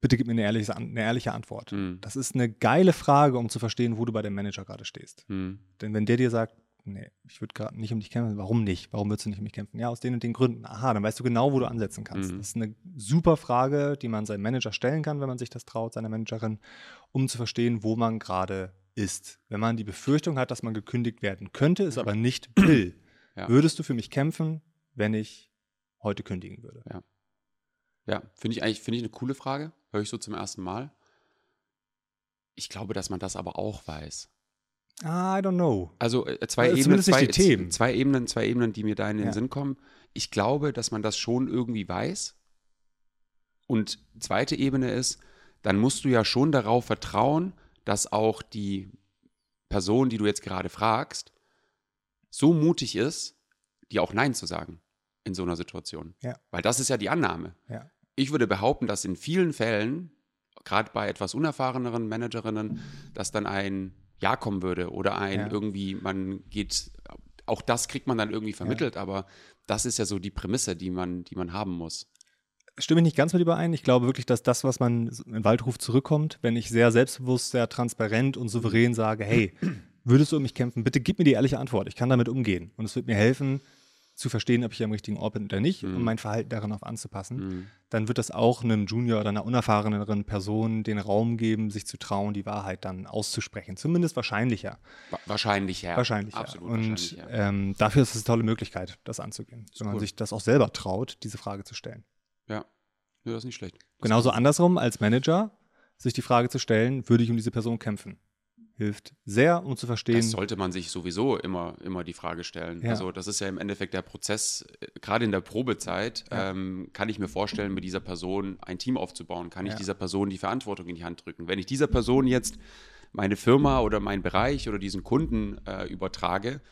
Bitte 0.00 0.16
gib 0.16 0.26
mir 0.26 0.32
eine 0.32 0.42
ehrliche, 0.42 0.76
eine 0.76 1.00
ehrliche 1.00 1.32
Antwort. 1.32 1.72
Mhm. 1.72 1.98
Das 2.00 2.16
ist 2.16 2.34
eine 2.34 2.50
geile 2.50 2.92
Frage, 2.92 3.38
um 3.38 3.48
zu 3.48 3.58
verstehen, 3.58 3.98
wo 3.98 4.04
du 4.04 4.12
bei 4.12 4.22
dem 4.22 4.34
Manager 4.34 4.64
gerade 4.64 4.84
stehst. 4.84 5.24
Mhm. 5.28 5.60
Denn 5.80 5.94
wenn 5.94 6.06
der 6.06 6.16
dir 6.16 6.30
sagt, 6.30 6.56
nee, 6.84 7.10
ich 7.28 7.40
würde 7.40 7.54
gerade 7.54 7.78
nicht 7.78 7.92
um 7.92 8.00
dich 8.00 8.10
kämpfen, 8.10 8.36
warum 8.36 8.64
nicht? 8.64 8.92
Warum 8.92 9.08
würdest 9.10 9.26
du 9.26 9.30
nicht 9.30 9.38
um 9.38 9.44
mich 9.44 9.52
kämpfen? 9.52 9.78
Ja, 9.78 9.88
aus 9.88 10.00
den 10.00 10.14
und 10.14 10.22
den 10.22 10.32
Gründen. 10.32 10.64
Aha, 10.66 10.94
dann 10.94 11.02
weißt 11.02 11.18
du 11.20 11.24
genau, 11.24 11.52
wo 11.52 11.58
du 11.60 11.66
ansetzen 11.66 12.04
kannst. 12.04 12.32
Mhm. 12.32 12.38
Das 12.38 12.48
ist 12.48 12.56
eine 12.56 12.74
super 12.96 13.36
Frage, 13.36 13.96
die 13.96 14.08
man 14.08 14.26
seinem 14.26 14.42
Manager 14.42 14.72
stellen 14.72 15.02
kann, 15.02 15.20
wenn 15.20 15.28
man 15.28 15.38
sich 15.38 15.50
das 15.50 15.64
traut, 15.64 15.94
seiner 15.94 16.08
Managerin, 16.08 16.58
um 17.12 17.28
zu 17.28 17.36
verstehen, 17.36 17.82
wo 17.82 17.96
man 17.96 18.18
gerade 18.18 18.72
ist. 18.94 19.40
Wenn 19.48 19.60
man 19.60 19.76
die 19.76 19.84
Befürchtung 19.84 20.38
hat, 20.38 20.50
dass 20.50 20.62
man 20.62 20.74
gekündigt 20.74 21.22
werden 21.22 21.52
könnte, 21.52 21.84
es 21.84 21.98
aber 21.98 22.14
nicht 22.14 22.50
will, 22.56 22.94
Ja. 23.36 23.48
würdest 23.48 23.78
du 23.78 23.82
für 23.84 23.94
mich 23.94 24.10
kämpfen, 24.10 24.60
wenn 24.94 25.14
ich 25.14 25.52
heute 26.02 26.22
kündigen 26.22 26.62
würde? 26.62 26.82
Ja, 28.06 28.22
finde 28.34 28.56
ich 28.56 28.62
eigentlich 28.62 28.80
finde 28.80 28.96
ich 28.96 29.02
eine 29.04 29.10
coole 29.10 29.34
Frage. 29.34 29.72
Höre 29.92 30.02
ich 30.02 30.08
so 30.08 30.18
zum 30.18 30.34
ersten 30.34 30.62
Mal. 30.62 30.92
Ich 32.56 32.68
glaube, 32.68 32.92
dass 32.92 33.08
man 33.08 33.20
das 33.20 33.36
aber 33.36 33.58
auch 33.58 33.86
weiß. 33.86 34.28
I 35.02 35.40
don't 35.42 35.54
know. 35.54 35.90
Also 35.98 36.26
äh, 36.26 36.46
zwei, 36.46 36.70
Also 36.70 36.82
Ebenen, 36.82 37.02
zwei, 37.02 37.26
Themen. 37.26 37.70
zwei 37.70 37.94
Ebenen, 37.94 38.26
zwei 38.26 38.46
Ebenen, 38.46 38.72
die 38.72 38.84
mir 38.84 38.94
da 38.94 39.10
in 39.10 39.16
den 39.18 39.26
Ja. 39.28 39.32
Sinn 39.32 39.48
kommen. 39.48 39.76
Ich 40.12 40.30
glaube, 40.30 40.72
dass 40.72 40.90
man 40.90 41.02
das 41.02 41.16
schon 41.16 41.48
irgendwie 41.48 41.88
weiß. 41.88 42.36
Und 43.66 43.98
zweite 44.18 44.56
Ebene 44.56 44.90
ist, 44.90 45.18
dann 45.62 45.78
musst 45.78 46.04
du 46.04 46.08
ja 46.08 46.24
schon 46.24 46.52
darauf 46.52 46.86
vertrauen, 46.86 47.52
dass 47.84 48.10
auch 48.12 48.42
die 48.42 48.90
Person, 49.68 50.08
die 50.10 50.18
du 50.18 50.26
jetzt 50.26 50.42
gerade 50.42 50.68
fragst, 50.68 51.32
so 52.30 52.52
mutig 52.52 52.96
ist, 52.96 53.36
dir 53.92 54.02
auch 54.02 54.12
Nein 54.12 54.34
zu 54.34 54.46
sagen 54.46 54.80
in 55.24 55.34
so 55.34 55.42
einer 55.42 55.56
Situation. 55.56 56.14
Ja. 56.22 56.34
Weil 56.50 56.62
das 56.62 56.80
ist 56.80 56.88
ja 56.88 56.96
die 56.96 57.08
Annahme. 57.10 57.54
Ja. 57.68 57.88
Ich 58.16 58.32
würde 58.32 58.46
behaupten, 58.46 58.86
dass 58.86 59.04
in 59.04 59.16
vielen 59.16 59.52
Fällen, 59.52 60.10
gerade 60.64 60.90
bei 60.92 61.08
etwas 61.08 61.34
unerfahreneren 61.34 62.08
Managerinnen, 62.08 62.80
dass 63.14 63.30
dann 63.30 63.46
ein 63.46 63.94
Ja 64.20 64.36
kommen 64.36 64.62
würde 64.62 64.90
oder 64.90 65.18
ein 65.18 65.40
Ja. 65.40 65.50
irgendwie, 65.50 65.94
man 65.94 66.48
geht, 66.50 66.90
auch 67.46 67.62
das 67.62 67.88
kriegt 67.88 68.06
man 68.06 68.18
dann 68.18 68.30
irgendwie 68.30 68.52
vermittelt, 68.52 68.96
aber 68.96 69.26
das 69.66 69.86
ist 69.86 69.98
ja 69.98 70.04
so 70.04 70.18
die 70.18 70.30
Prämisse, 70.30 70.76
die 70.76 70.90
man, 70.90 71.24
die 71.24 71.34
man 71.34 71.52
haben 71.52 71.72
muss. 71.72 72.06
stimme 72.78 73.00
ich 73.00 73.04
nicht 73.04 73.16
ganz 73.16 73.32
mit 73.32 73.42
überein. 73.42 73.72
Ich 73.72 73.82
glaube 73.82 74.06
wirklich, 74.06 74.26
dass 74.26 74.42
das, 74.42 74.64
was 74.64 74.80
man 74.80 75.08
in 75.26 75.44
Waldruf 75.44 75.78
zurückkommt, 75.78 76.38
wenn 76.42 76.56
ich 76.56 76.68
sehr 76.68 76.92
selbstbewusst, 76.92 77.50
sehr 77.50 77.68
transparent 77.68 78.36
und 78.36 78.48
souverän 78.48 78.94
sage, 78.94 79.24
hey, 79.24 79.52
würdest 80.04 80.32
du 80.32 80.36
um 80.36 80.42
mich 80.42 80.54
kämpfen? 80.54 80.84
Bitte 80.84 81.00
gib 81.00 81.18
mir 81.18 81.24
die 81.24 81.32
ehrliche 81.32 81.58
Antwort. 81.58 81.88
Ich 81.88 81.96
kann 81.96 82.08
damit 82.08 82.28
umgehen. 82.28 82.72
Und 82.76 82.84
es 82.86 82.96
wird 82.96 83.06
mir 83.06 83.16
helfen, 83.16 83.60
zu 84.20 84.28
verstehen, 84.28 84.62
ob 84.64 84.72
ich 84.72 84.84
am 84.84 84.92
richtigen 84.92 85.16
Ort 85.16 85.32
bin 85.32 85.44
oder 85.44 85.60
nicht, 85.60 85.82
um 85.82 86.04
mein 86.04 86.18
Verhalten 86.18 86.50
daran 86.50 86.72
auf 86.72 86.82
anzupassen. 86.82 87.36
Mhm. 87.38 87.66
Dann 87.88 88.06
wird 88.06 88.18
das 88.18 88.30
auch 88.30 88.62
einem 88.62 88.84
Junior 88.84 89.20
oder 89.20 89.30
einer 89.30 89.46
unerfahreneren 89.46 90.24
Person 90.24 90.84
den 90.84 90.98
Raum 90.98 91.38
geben, 91.38 91.70
sich 91.70 91.86
zu 91.86 91.96
trauen, 91.96 92.34
die 92.34 92.44
Wahrheit 92.44 92.84
dann 92.84 93.06
auszusprechen. 93.06 93.78
Zumindest 93.78 94.16
wahrscheinlicher. 94.16 94.78
Wa 95.10 95.18
wahrscheinlich 95.24 95.82
ja. 95.82 95.96
Wahrscheinlich. 95.96 96.34
Absolut. 96.34 96.68
Und 96.70 96.90
wahrscheinlich 96.90 97.12
ja. 97.12 97.28
ähm, 97.30 97.74
dafür 97.78 98.02
ist 98.02 98.10
es 98.10 98.16
eine 98.16 98.24
tolle 98.24 98.42
Möglichkeit, 98.42 98.98
das 99.04 99.20
anzugehen. 99.20 99.64
Wenn 99.78 99.86
man 99.86 99.96
cool. 99.96 100.00
sich 100.00 100.14
das 100.14 100.34
auch 100.34 100.40
selber 100.40 100.70
traut, 100.72 101.16
diese 101.22 101.38
Frage 101.38 101.64
zu 101.64 101.74
stellen. 101.74 102.04
ja. 102.46 102.56
ja, 102.56 102.64
das 103.24 103.38
ist 103.38 103.44
nicht 103.46 103.56
schlecht. 103.56 103.78
Das 103.98 104.02
Genauso 104.02 104.30
andersrum 104.30 104.76
als 104.76 105.00
Manager, 105.00 105.50
sich 105.96 106.12
die 106.12 106.22
Frage 106.22 106.50
zu 106.50 106.58
stellen, 106.58 107.08
würde 107.08 107.24
ich 107.24 107.30
um 107.30 107.36
diese 107.36 107.50
Person 107.50 107.78
kämpfen? 107.78 108.18
Hilft 108.80 109.12
sehr, 109.26 109.62
um 109.66 109.76
zu 109.76 109.86
verstehen. 109.86 110.16
Das 110.16 110.30
sollte 110.30 110.56
man 110.56 110.72
sich 110.72 110.90
sowieso 110.90 111.36
immer, 111.36 111.76
immer 111.84 112.02
die 112.02 112.14
Frage 112.14 112.44
stellen. 112.44 112.80
Ja. 112.80 112.88
Also 112.90 113.12
das 113.12 113.26
ist 113.26 113.38
ja 113.38 113.46
im 113.46 113.58
Endeffekt 113.58 113.92
der 113.92 114.00
Prozess, 114.00 114.64
äh, 114.80 114.86
gerade 115.02 115.26
in 115.26 115.32
der 115.32 115.42
Probezeit, 115.42 116.24
Ja. 116.30 116.50
ähm, 116.50 116.88
kann 116.94 117.10
ich 117.10 117.18
mir 117.18 117.28
vorstellen, 117.28 117.74
mit 117.74 117.84
dieser 117.84 118.00
Person 118.00 118.56
ein 118.62 118.78
Team 118.78 118.96
aufzubauen, 118.96 119.50
kann 119.50 119.66
ich 119.66 119.72
Ja. 119.72 119.78
dieser 119.78 119.92
Person 119.92 120.30
die 120.30 120.38
Verantwortung 120.38 120.88
in 120.88 120.94
die 120.94 121.04
Hand 121.04 121.26
drücken. 121.26 121.46
Wenn 121.46 121.58
ich 121.58 121.66
dieser 121.66 121.88
Person 121.88 122.26
jetzt 122.26 122.56
meine 123.12 123.36
Firma 123.36 123.80
oder 123.80 124.00
meinen 124.00 124.22
Bereich 124.22 124.66
oder 124.66 124.78
diesen 124.78 125.02
Kunden 125.04 125.58
äh, 125.66 125.86
übertrage, 125.86 126.62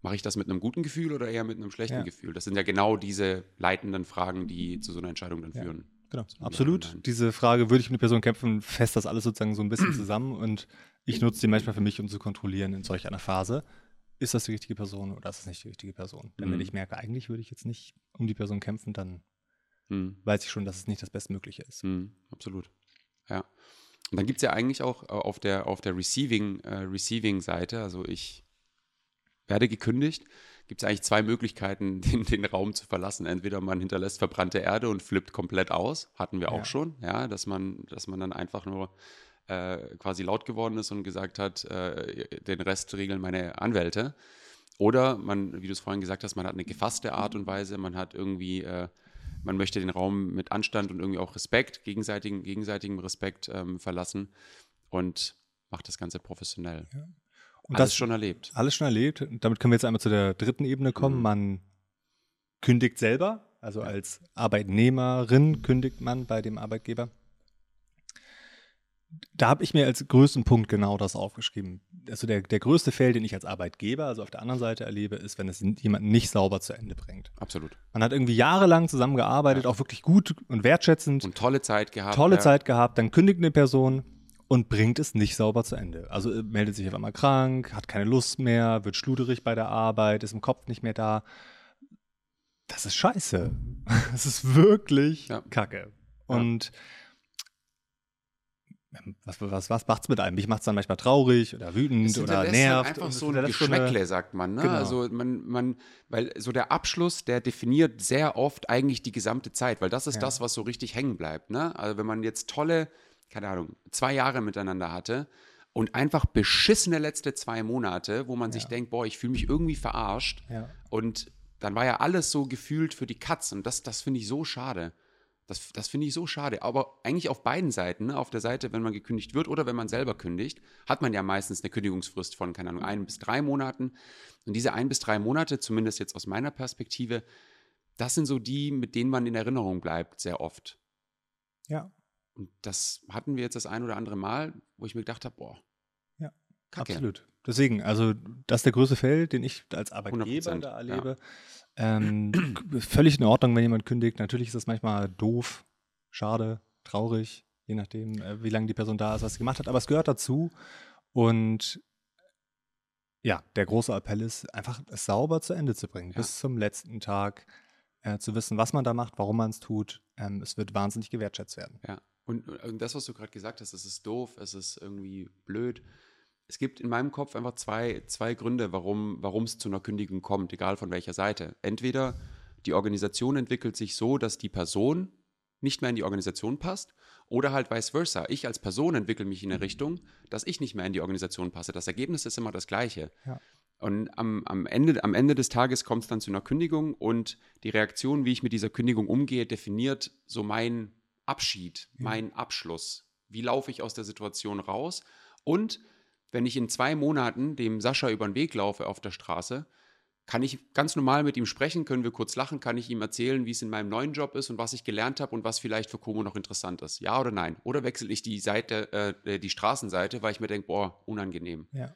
mache 0.00 0.14
ich 0.14 0.22
das 0.22 0.36
mit 0.36 0.48
einem 0.48 0.60
guten 0.60 0.82
Gefühl 0.82 1.12
oder 1.12 1.28
eher 1.28 1.44
mit 1.44 1.58
einem 1.58 1.70
schlechten. 1.70 2.04
Gefühl? 2.04 2.32
Das 2.32 2.44
sind 2.44 2.56
ja 2.56 2.62
genau 2.62 2.96
diese 2.96 3.44
leitenden 3.58 4.06
Fragen, 4.06 4.46
die 4.48 4.80
zu 4.80 4.92
so 4.92 4.98
einer 5.00 5.08
Entscheidung 5.10 5.42
dann 5.42 5.52
führen. 5.52 5.84
Genau, 6.14 6.26
absolut. 6.46 6.96
Diese 7.06 7.32
Frage, 7.32 7.70
würde 7.70 7.80
ich 7.80 7.88
um 7.90 7.94
die 7.94 7.98
Person 7.98 8.20
kämpfen, 8.20 8.62
fässt 8.62 8.94
das 8.94 9.04
alles 9.06 9.24
sozusagen 9.24 9.54
so 9.56 9.62
ein 9.62 9.68
bisschen 9.68 9.92
zusammen 9.92 10.32
und 10.36 10.68
ich 11.04 11.20
nutze 11.20 11.40
die 11.40 11.48
manchmal 11.48 11.74
für 11.74 11.80
mich, 11.80 11.98
um 12.00 12.08
zu 12.08 12.18
kontrollieren 12.20 12.72
in 12.72 12.84
solch 12.84 13.06
einer 13.08 13.18
Phase. 13.18 13.64
Ist 14.20 14.32
das 14.32 14.44
die 14.44 14.52
richtige 14.52 14.76
Person 14.76 15.10
oder 15.10 15.28
ist 15.28 15.40
das 15.40 15.46
nicht 15.46 15.64
die 15.64 15.68
richtige 15.68 15.92
Person? 15.92 16.32
Denn 16.38 16.50
wenn 16.50 16.58
Mhm. 16.58 16.60
ich 16.62 16.72
merke, 16.72 16.96
eigentlich 16.96 17.28
würde 17.28 17.40
ich 17.42 17.50
jetzt 17.50 17.66
nicht 17.66 17.94
um 18.12 18.28
die 18.28 18.34
Person 18.34 18.60
kämpfen, 18.60 18.92
dann 18.92 19.24
Hm. 19.88 20.16
weiß 20.24 20.44
ich 20.44 20.50
schon, 20.50 20.64
dass 20.64 20.76
es 20.76 20.86
nicht 20.86 21.02
das 21.02 21.10
Bestmögliche 21.10 21.62
ist. 21.64 21.82
Mhm, 21.82 22.12
absolut. 22.30 22.70
Ja. 23.28 23.40
Und 24.12 24.16
dann 24.18 24.26
gibt 24.26 24.38
es 24.38 24.42
ja 24.42 24.52
eigentlich 24.52 24.82
auch 24.82 25.02
äh, 25.02 25.06
auf 25.08 25.40
der, 25.40 25.66
auf 25.66 25.80
der 25.80 25.96
Receiving, 25.96 26.60
äh, 26.60 26.76
Receiving-Seite, 26.76 27.82
also 27.82 28.04
ich 28.04 28.44
werde 29.48 29.68
gekündigt, 29.68 30.24
gibt 30.66 30.82
es 30.82 30.88
eigentlich 30.88 31.02
zwei 31.02 31.22
Möglichkeiten, 31.22 32.00
den, 32.00 32.24
den 32.24 32.44
Raum 32.44 32.74
zu 32.74 32.86
verlassen. 32.86 33.26
Entweder 33.26 33.60
man 33.60 33.80
hinterlässt 33.80 34.18
verbrannte 34.18 34.58
Erde 34.58 34.88
und 34.88 35.02
flippt 35.02 35.32
komplett 35.32 35.70
aus, 35.70 36.10
hatten 36.14 36.40
wir 36.40 36.48
Ja. 36.48 36.52
auch 36.52 36.64
schon, 36.64 36.96
ja, 37.02 37.28
dass 37.28 37.46
man, 37.46 37.84
dass 37.88 38.06
man 38.06 38.20
dann 38.20 38.32
einfach 38.32 38.66
nur 38.66 38.90
äh, 39.46 39.76
quasi 39.98 40.22
laut 40.22 40.46
geworden 40.46 40.78
ist 40.78 40.90
und 40.90 41.02
gesagt 41.02 41.38
hat, 41.38 41.64
äh, 41.66 42.26
den 42.44 42.60
Rest 42.62 42.94
regeln 42.94 43.20
meine 43.20 43.60
Anwälte. 43.60 44.14
Oder 44.78 45.18
man, 45.18 45.60
wie 45.62 45.66
du 45.66 45.72
es 45.72 45.80
vorhin 45.80 46.00
gesagt 46.00 46.24
hast, 46.24 46.34
man 46.34 46.46
hat 46.46 46.54
eine 46.54 46.64
gefasste 46.64 47.12
Art 47.12 47.34
und 47.34 47.46
Weise, 47.46 47.78
man 47.78 47.94
hat 47.94 48.14
irgendwie, 48.14 48.62
äh, 48.62 48.88
man 49.44 49.56
möchte 49.56 49.78
den 49.80 49.90
Raum 49.90 50.32
mit 50.34 50.50
Anstand 50.50 50.90
und 50.90 50.98
irgendwie 50.98 51.18
auch 51.18 51.34
Respekt, 51.34 51.84
gegenseitigen, 51.84 52.42
gegenseitigem 52.42 52.98
Respekt 52.98 53.50
ähm, 53.52 53.78
verlassen 53.78 54.30
und 54.88 55.36
macht 55.70 55.86
das 55.88 55.98
Ganze 55.98 56.18
professionell. 56.18 56.86
Und 57.66 57.76
Alles 57.76 57.90
das 57.90 57.96
schon 57.96 58.10
erlebt. 58.10 58.50
Alles 58.54 58.74
schon 58.74 58.84
erlebt. 58.86 59.22
Und 59.22 59.44
Damit 59.44 59.58
können 59.58 59.72
wir 59.72 59.76
jetzt 59.76 59.84
einmal 59.84 60.00
zu 60.00 60.10
der 60.10 60.34
dritten 60.34 60.64
Ebene 60.64 60.92
kommen. 60.92 61.16
Mhm. 61.16 61.22
Man 61.22 61.60
kündigt 62.60 62.98
selber, 62.98 63.44
also 63.60 63.80
als 63.82 64.20
Arbeitnehmerin 64.34 65.62
kündigt 65.62 66.00
man 66.00 66.26
bei 66.26 66.42
dem 66.42 66.58
Arbeitgeber. 66.58 67.08
Da 69.32 69.48
habe 69.48 69.62
ich 69.62 69.74
mir 69.74 69.86
als 69.86 70.06
größten 70.06 70.44
Punkt 70.44 70.68
genau 70.68 70.96
das 70.96 71.14
aufgeschrieben. 71.14 71.80
Also 72.10 72.26
der, 72.26 72.42
der 72.42 72.58
größte 72.58 72.90
Fail, 72.90 73.12
den 73.12 73.24
ich 73.24 73.32
als 73.34 73.44
Arbeitgeber, 73.44 74.06
also 74.06 74.22
auf 74.22 74.30
der 74.30 74.42
anderen 74.42 74.58
Seite 74.58 74.84
erlebe, 74.84 75.16
ist, 75.16 75.38
wenn 75.38 75.48
es 75.48 75.60
jemand 75.80 76.04
nicht 76.04 76.30
sauber 76.30 76.60
zu 76.60 76.72
Ende 76.72 76.94
bringt. 76.96 77.30
Absolut. 77.36 77.76
Man 77.92 78.02
hat 78.02 78.12
irgendwie 78.12 78.34
jahrelang 78.34 78.88
zusammengearbeitet, 78.88 79.64
Ja. 79.64 79.70
auch 79.70 79.78
wirklich 79.78 80.02
gut 80.02 80.34
und 80.48 80.64
wertschätzend 80.64 81.24
Und 81.24 81.36
tolle 81.36 81.60
Zeit 81.62 81.92
gehabt. 81.92 82.16
tolle 82.16 82.36
ja. 82.36 82.40
Zeit 82.40 82.64
gehabt, 82.64 82.98
dann 82.98 83.10
kündigt 83.12 83.38
eine 83.38 83.50
Person 83.52 84.02
und 84.48 84.68
bringt 84.68 84.98
es 84.98 85.14
nicht 85.14 85.36
sauber 85.36 85.64
zu 85.64 85.76
Ende. 85.76 86.10
Also 86.10 86.32
äh, 86.32 86.42
meldet 86.42 86.74
sich 86.76 86.86
auf 86.88 86.94
einmal 86.94 87.12
krank, 87.12 87.72
hat 87.72 87.88
keine 87.88 88.04
Lust 88.04 88.38
mehr, 88.38 88.84
wird 88.84 88.96
schluderig 88.96 89.42
bei 89.44 89.54
der 89.54 89.68
Arbeit, 89.68 90.22
ist 90.22 90.32
im 90.32 90.40
Kopf 90.40 90.68
nicht 90.68 90.82
mehr 90.82 90.94
da. 90.94 91.22
Das 92.68 92.86
ist 92.86 92.94
scheiße. 92.96 93.50
Das 94.12 94.26
ist 94.26 94.54
wirklich 94.54 95.28
Ja. 95.28 95.42
kacke. 95.50 95.92
Ja. 96.28 96.36
Und 96.36 96.72
was, 99.24 99.40
was, 99.40 99.70
was 99.70 99.88
macht's 99.88 100.08
mit 100.08 100.20
einem? 100.20 100.36
Mich 100.36 100.46
macht's 100.46 100.64
dann 100.66 100.76
manchmal 100.76 100.96
traurig 100.96 101.54
oder 101.54 101.74
wütend 101.74 102.06
Es 102.10 102.18
oder 102.18 102.42
hinterlässt 102.42 102.52
nervt. 102.52 102.76
Halt 102.76 102.86
einfach 102.96 103.06
und 103.06 103.12
so 103.12 103.30
es 103.32 103.36
ein 103.36 103.44
Geschmäckle, 103.46 104.06
sagt 104.06 104.34
man. 104.34 104.54
Ne? 104.54 104.62
Genau. 104.62 104.74
Also 104.74 105.08
man, 105.10 105.44
man, 105.46 105.76
weil 106.08 106.32
so 106.40 106.52
der 106.52 106.70
Abschluss, 106.70 107.24
der 107.24 107.40
definiert 107.40 108.00
sehr 108.00 108.36
oft 108.36 108.70
eigentlich 108.70 109.02
die 109.02 109.10
gesamte 109.10 109.50
Zeit, 109.52 109.80
weil 109.80 109.90
das 109.90 110.06
ist 110.06 110.14
Ja. 110.16 110.20
das, 110.20 110.40
was 110.40 110.54
so 110.54 110.62
richtig 110.62 110.94
hängen 110.94 111.16
bleibt. 111.16 111.50
Ne? 111.50 111.76
Also 111.76 111.96
wenn 111.98 112.06
man 112.06 112.22
jetzt 112.22 112.48
tolle, 112.48 112.88
keine 113.30 113.48
Ahnung, 113.48 113.76
zwei 113.90 114.12
Jahre 114.14 114.40
miteinander 114.40 114.92
hatte 114.92 115.28
und 115.72 115.94
einfach 115.94 116.24
beschissene 116.24 116.98
letzte 116.98 117.34
zwei 117.34 117.62
Monate, 117.62 118.28
wo 118.28 118.36
man 118.36 118.52
sich 118.52 118.64
Ja. 118.64 118.68
denkt, 118.70 118.90
boah, 118.90 119.06
ich 119.06 119.18
fühle 119.18 119.32
mich 119.32 119.48
irgendwie 119.48 119.76
verarscht 119.76 120.42
Ja. 120.48 120.70
und 120.90 121.30
dann 121.60 121.74
war 121.74 121.84
ja 121.84 122.00
alles 122.00 122.30
so 122.30 122.46
gefühlt 122.46 122.94
für 122.94 123.06
die 123.06 123.18
Katz 123.18 123.52
und 123.52 123.64
das, 123.66 123.82
das 123.82 124.02
finde 124.02 124.20
ich 124.20 124.28
so 124.28 124.44
schade. 124.44 124.92
Das, 125.46 125.72
das 125.72 125.88
finde 125.88 126.06
ich 126.06 126.14
so 126.14 126.26
schade. 126.26 126.62
Aber 126.62 126.98
eigentlich 127.04 127.28
auf 127.28 127.42
beiden 127.42 127.70
Seiten, 127.70 128.06
ne? 128.06 128.18
auf 128.18 128.30
der 128.30 128.40
Seite, 128.40 128.72
wenn 128.72 128.80
man 128.82 128.94
gekündigt 128.94 129.34
wird 129.34 129.46
oder 129.46 129.66
wenn 129.66 129.76
man 129.76 129.88
selber 129.88 130.14
kündigt, 130.16 130.62
hat 130.88 131.02
man 131.02 131.12
ja 131.12 131.22
meistens 131.22 131.62
eine 131.62 131.68
Kündigungsfrist 131.70 132.34
von, 132.34 132.54
keine 132.54 132.70
Ahnung, 132.70 132.82
ein 132.82 133.04
bis 133.04 133.18
drei 133.18 133.42
Monaten. 133.42 133.92
Und 134.46 134.54
diese 134.54 134.72
ein 134.72 134.88
bis 134.88 135.00
drei 135.00 135.18
Monate, 135.18 135.58
zumindest 135.60 135.98
jetzt 135.98 136.14
aus 136.16 136.26
meiner 136.26 136.50
Perspektive, 136.50 137.22
das 137.98 138.14
sind 138.14 138.24
so 138.24 138.38
die, 138.38 138.70
mit 138.70 138.94
denen 138.94 139.10
man 139.10 139.26
in 139.26 139.34
Erinnerung 139.34 139.82
bleibt, 139.82 140.18
sehr 140.18 140.40
oft. 140.40 140.78
Ja, 141.68 141.90
Und 142.34 142.50
das 142.62 143.00
hatten 143.08 143.36
wir 143.36 143.42
jetzt 143.44 143.54
das 143.56 143.66
ein 143.66 143.82
oder 143.82 143.96
andere 143.96 144.16
Mal, 144.16 144.52
wo 144.76 144.86
ich 144.86 144.94
mir 144.94 145.02
gedacht 145.02 145.24
habe, 145.24 145.34
boah, 145.36 145.58
Ja, 146.18 146.32
Kacke. 146.70 146.92
absolut. 146.92 147.28
Deswegen, 147.46 147.82
also 147.82 148.14
das 148.46 148.60
ist 148.60 148.64
der 148.66 148.72
größte 148.72 148.96
Feld, 148.96 149.32
den 149.32 149.44
ich 149.44 149.64
als 149.72 149.92
Arbeitgeber 149.92 150.24
100%, 150.52 150.60
da 150.60 150.70
ja. 150.70 150.76
erlebe. 150.78 151.16
Ähm, 151.76 152.32
völlig 152.80 153.18
in 153.18 153.24
Ordnung, 153.24 153.54
wenn 153.54 153.62
jemand 153.62 153.84
kündigt. 153.86 154.18
Natürlich 154.18 154.48
ist 154.48 154.54
das 154.54 154.66
manchmal 154.66 155.08
doof, 155.08 155.64
schade, 156.10 156.60
traurig, 156.84 157.46
je 157.66 157.74
nachdem, 157.74 158.20
äh, 158.20 158.42
wie 158.42 158.48
lange 158.50 158.66
die 158.66 158.74
Person 158.74 158.96
da 158.98 159.14
ist, 159.14 159.22
was 159.22 159.34
sie 159.34 159.38
gemacht 159.38 159.58
hat. 159.58 159.68
Aber 159.68 159.78
es 159.78 159.86
gehört 159.86 160.08
dazu. 160.08 160.50
Und 161.12 161.82
ja, 163.22 163.42
der 163.56 163.66
große 163.66 163.92
Appell 163.94 164.20
ist, 164.20 164.52
einfach 164.54 164.82
es 164.88 165.04
sauber 165.06 165.40
zu 165.40 165.52
Ende 165.54 165.74
zu 165.74 165.86
bringen, 165.88 166.10
Ja. 166.12 166.16
bis 166.18 166.38
zum 166.38 166.58
letzten 166.58 167.00
Tag. 167.00 167.46
Äh, 168.06 168.18
zu 168.18 168.34
wissen, 168.34 168.58
was 168.58 168.74
man 168.74 168.84
da 168.84 168.92
macht, 168.92 169.14
warum 169.16 169.38
man 169.38 169.48
es 169.48 169.60
tut. 169.60 170.02
Ähm, 170.18 170.42
es 170.42 170.58
wird 170.58 170.74
wahnsinnig 170.74 171.08
gewertschätzt 171.08 171.56
werden. 171.56 171.80
Ja, 171.88 172.02
und, 172.26 172.48
und 172.48 172.78
das, 172.78 172.94
was 172.94 173.04
du 173.04 173.14
gerade 173.14 173.30
gesagt 173.30 173.60
hast, 173.60 173.72
es 173.72 173.84
ist 173.84 174.06
doof, 174.06 174.36
es 174.38 174.54
ist 174.54 174.78
irgendwie 174.80 175.28
blöd. 175.44 175.82
Es 176.46 176.58
gibt 176.58 176.80
in 176.80 176.88
meinem 176.88 177.10
Kopf 177.10 177.36
einfach 177.36 177.54
zwei, 177.54 178.02
zwei 178.06 178.34
Gründe, 178.34 178.72
warum 178.72 179.44
es 179.44 179.58
zu 179.58 179.68
einer 179.68 179.80
Kündigung 179.80 180.22
kommt, 180.22 180.52
egal 180.52 180.76
von 180.76 180.90
welcher 180.90 181.12
Seite. 181.12 181.56
Entweder 181.62 182.18
die 182.66 182.74
Organisation 182.74 183.36
entwickelt 183.36 183.76
sich 183.76 183.96
so, 183.96 184.18
dass 184.18 184.38
die 184.38 184.48
Person 184.48 185.12
nicht 185.60 185.80
mehr 185.80 185.90
in 185.90 185.96
die 185.96 186.02
Organisation 186.02 186.58
passt, 186.58 186.94
oder 187.28 187.52
halt 187.52 187.70
vice 187.70 187.90
versa. 187.90 188.26
Ich 188.28 188.46
als 188.46 188.58
Person 188.58 188.94
entwickle 188.94 189.24
mich 189.24 189.42
in 189.42 189.52
eine 189.52 189.60
Richtung, 189.60 190.00
dass 190.30 190.46
ich 190.46 190.60
nicht 190.60 190.74
mehr 190.74 190.86
in 190.86 190.92
die 190.92 191.00
Organisation 191.00 191.50
passe. 191.50 191.72
Das 191.72 191.86
Ergebnis 191.86 192.26
ist 192.26 192.38
immer 192.38 192.52
das 192.52 192.66
gleiche. 192.66 193.10
Ja. 193.24 193.40
Und 193.78 194.08
am, 194.16 194.42
am, 194.46 194.66
Ende, 194.66 195.02
am 195.04 195.14
Ende 195.14 195.34
des 195.34 195.48
Tages 195.48 195.84
kommt 195.84 196.04
es 196.04 196.08
dann 196.08 196.20
zu 196.20 196.30
einer 196.30 196.40
Kündigung 196.40 196.94
und 196.94 197.38
die 197.64 197.70
Reaktion, 197.70 198.24
wie 198.24 198.32
ich 198.32 198.42
mit 198.42 198.52
dieser 198.52 198.70
Kündigung 198.70 199.08
umgehe, 199.08 199.46
definiert 199.46 200.10
so 200.26 200.42
mein 200.42 200.92
Abschied, 201.26 201.88
Ja. 201.98 202.04
mein 202.04 202.32
Abschluss. 202.34 203.04
Wie 203.28 203.42
laufe 203.42 203.70
ich 203.70 203.82
aus 203.82 203.94
der 203.94 204.04
Situation 204.04 204.60
raus? 204.60 205.02
Und 205.44 205.80
wenn 206.30 206.46
ich 206.46 206.56
in 206.56 206.68
zwei 206.68 206.94
Monaten 206.94 207.56
dem 207.56 207.80
Sascha 207.80 208.10
über 208.10 208.26
den 208.28 208.34
Weg 208.34 208.54
laufe 208.54 208.86
auf 208.86 209.00
der 209.00 209.10
Straße, 209.10 209.66
kann 210.26 210.42
ich 210.42 210.72
ganz 210.72 210.96
normal 210.96 211.22
mit 211.22 211.36
ihm 211.36 211.44
sprechen, 211.44 211.84
können 211.84 212.02
wir 212.02 212.10
kurz 212.10 212.34
lachen, 212.34 212.58
kann 212.58 212.78
ich 212.78 212.88
ihm 212.88 213.02
erzählen, 213.02 213.44
wie 213.44 213.50
es 213.50 213.60
in 213.60 213.68
meinem 213.68 213.90
neuen 213.90 214.14
Job 214.14 214.34
ist 214.36 214.48
und 214.48 214.56
was 214.56 214.72
ich 214.72 214.82
gelernt 214.82 215.20
habe 215.20 215.34
und 215.34 215.44
was 215.44 215.58
vielleicht 215.58 215.90
für 215.90 215.98
Como 215.98 216.22
noch 216.22 216.34
interessant 216.34 216.80
ist. 216.80 217.00
Ja 217.00 217.20
oder 217.20 217.30
nein? 217.30 217.56
Oder 217.62 217.82
wechsle 217.84 218.08
ich 218.10 218.22
die 218.22 218.40
Seite, 218.40 218.90
äh, 219.24 219.38
die 219.38 219.50
Straßenseite, 219.50 220.22
weil 220.22 220.32
ich 220.32 220.40
mir 220.40 220.46
denke, 220.46 220.66
boah, 220.68 221.02
unangenehm. 221.06 221.68
Ja. 221.72 221.94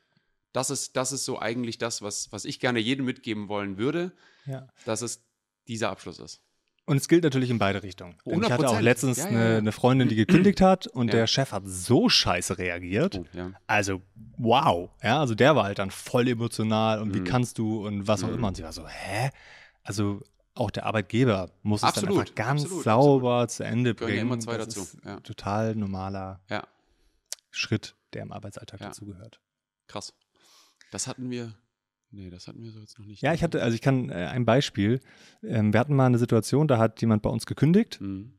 Das 0.53 0.69
ist, 0.71 0.97
das 0.97 1.13
ist 1.13 1.25
so 1.25 1.39
eigentlich 1.39 1.79
das, 1.79 2.03
was, 2.03 2.31
was 2.31 2.45
ich 2.45 2.61
gerne 2.61 2.81
jedem 2.81 3.07
mitgeben 3.07 3.49
wollen 3.49 3.79
würde, 3.79 4.13
Ja. 4.45 4.69
dass 4.85 5.01
es 5.03 5.25
dieser 5.67 5.91
Abschluss 5.91 6.19
ist. 6.19 6.43
Und 6.89 6.97
es 6.97 7.07
gilt 7.09 7.23
natürlich 7.23 7.51
in 7.51 7.59
beide 7.59 7.83
Richtungen. 7.83 8.17
Denn 8.25 8.43
Ich 8.43 8.51
hatte 8.51 8.69
auch 8.69 8.79
100%. 8.79 8.81
letztens 8.81 9.19
Ja, 9.19 9.25
ja, 9.25 9.31
eine, 9.31 9.51
ja. 9.53 9.59
eine 9.59 9.73
Freundin, 9.73 10.09
die 10.09 10.15
gekündigt 10.17 10.61
hat 10.63 10.87
und 10.87 11.13
der 11.13 11.27
Chef 11.27 11.53
hat 11.53 11.63
so 11.67 12.09
scheiße 12.09 12.57
reagiert. 12.59 13.19
Oh. 13.19 13.51
Also, 13.67 14.01
wow. 14.39 14.91
Ja, 15.03 15.21
also 15.21 15.35
der 15.35 15.55
war 15.55 15.65
halt 15.65 15.79
dann 15.79 15.91
voll 15.91 16.29
emotional 16.29 17.01
und 17.03 17.15
wie 17.15 17.21
Mhm. 17.21 17.25
kannst 17.25 17.59
du 17.59 17.87
und 17.87 18.09
was 18.09 18.25
auch 18.25 18.29
Mhm. 18.29 18.35
immer. 18.35 18.49
Und 18.49 18.57
sie 18.57 18.63
war 18.63 18.73
so, 18.73 18.87
hä? 18.89 19.31
Also 19.83 20.23
auch 20.55 20.71
der 20.71 20.87
Arbeitgeber 20.87 21.51
muss 21.63 21.83
es 21.83 21.93
dann 21.93 22.05
Absolut, 22.05 22.21
einfach 22.21 22.35
ganz 22.35 22.63
absolut, 22.63 22.85
sauber 22.85 23.49
zu 23.49 23.65
Ende 23.65 23.95
Gehören 23.95 24.15
ja 24.15 24.23
bringen. 24.23 24.33
immer 24.33 24.41
zwei 24.41 24.57
das 24.57 24.69
dazu, 24.69 24.81
Ist 24.81 24.99
ja. 25.05 25.21
Total 25.21 25.75
normaler 25.77 26.41
Schritt, 27.51 27.97
der 28.13 28.23
im 28.23 28.33
Arbeitsalltag 28.33 28.81
dazugehört. 28.81 29.41
krass. 29.89 30.15
Das 30.91 31.07
hatten 31.07 31.29
wir, 31.31 31.53
nee, 32.11 32.31
das 32.31 32.47
hatten 32.49 32.63
wir 32.63 32.71
so 32.73 32.81
jetzt 32.81 32.99
noch 32.99 33.07
nicht. 33.07 33.23
Ja, 33.23 33.33
ich 33.35 33.43
hatte, 33.43 33.63
also 33.63 33.75
ich 33.75 33.81
kann 33.83 34.11
äh, 34.11 34.15
ein 34.15 34.45
Beispiel. 34.45 35.01
Ähm, 35.43 35.73
wir 35.73 35.81
hatten 35.81 35.95
mal 35.97 36.07
eine 36.07 36.19
Situation, 36.19 36.69
da 36.69 36.79
hat 36.79 37.01
jemand 37.01 37.23
bei 37.23 37.31
uns 37.31 37.47
gekündigt 37.47 38.01
Mhm. 38.01 38.33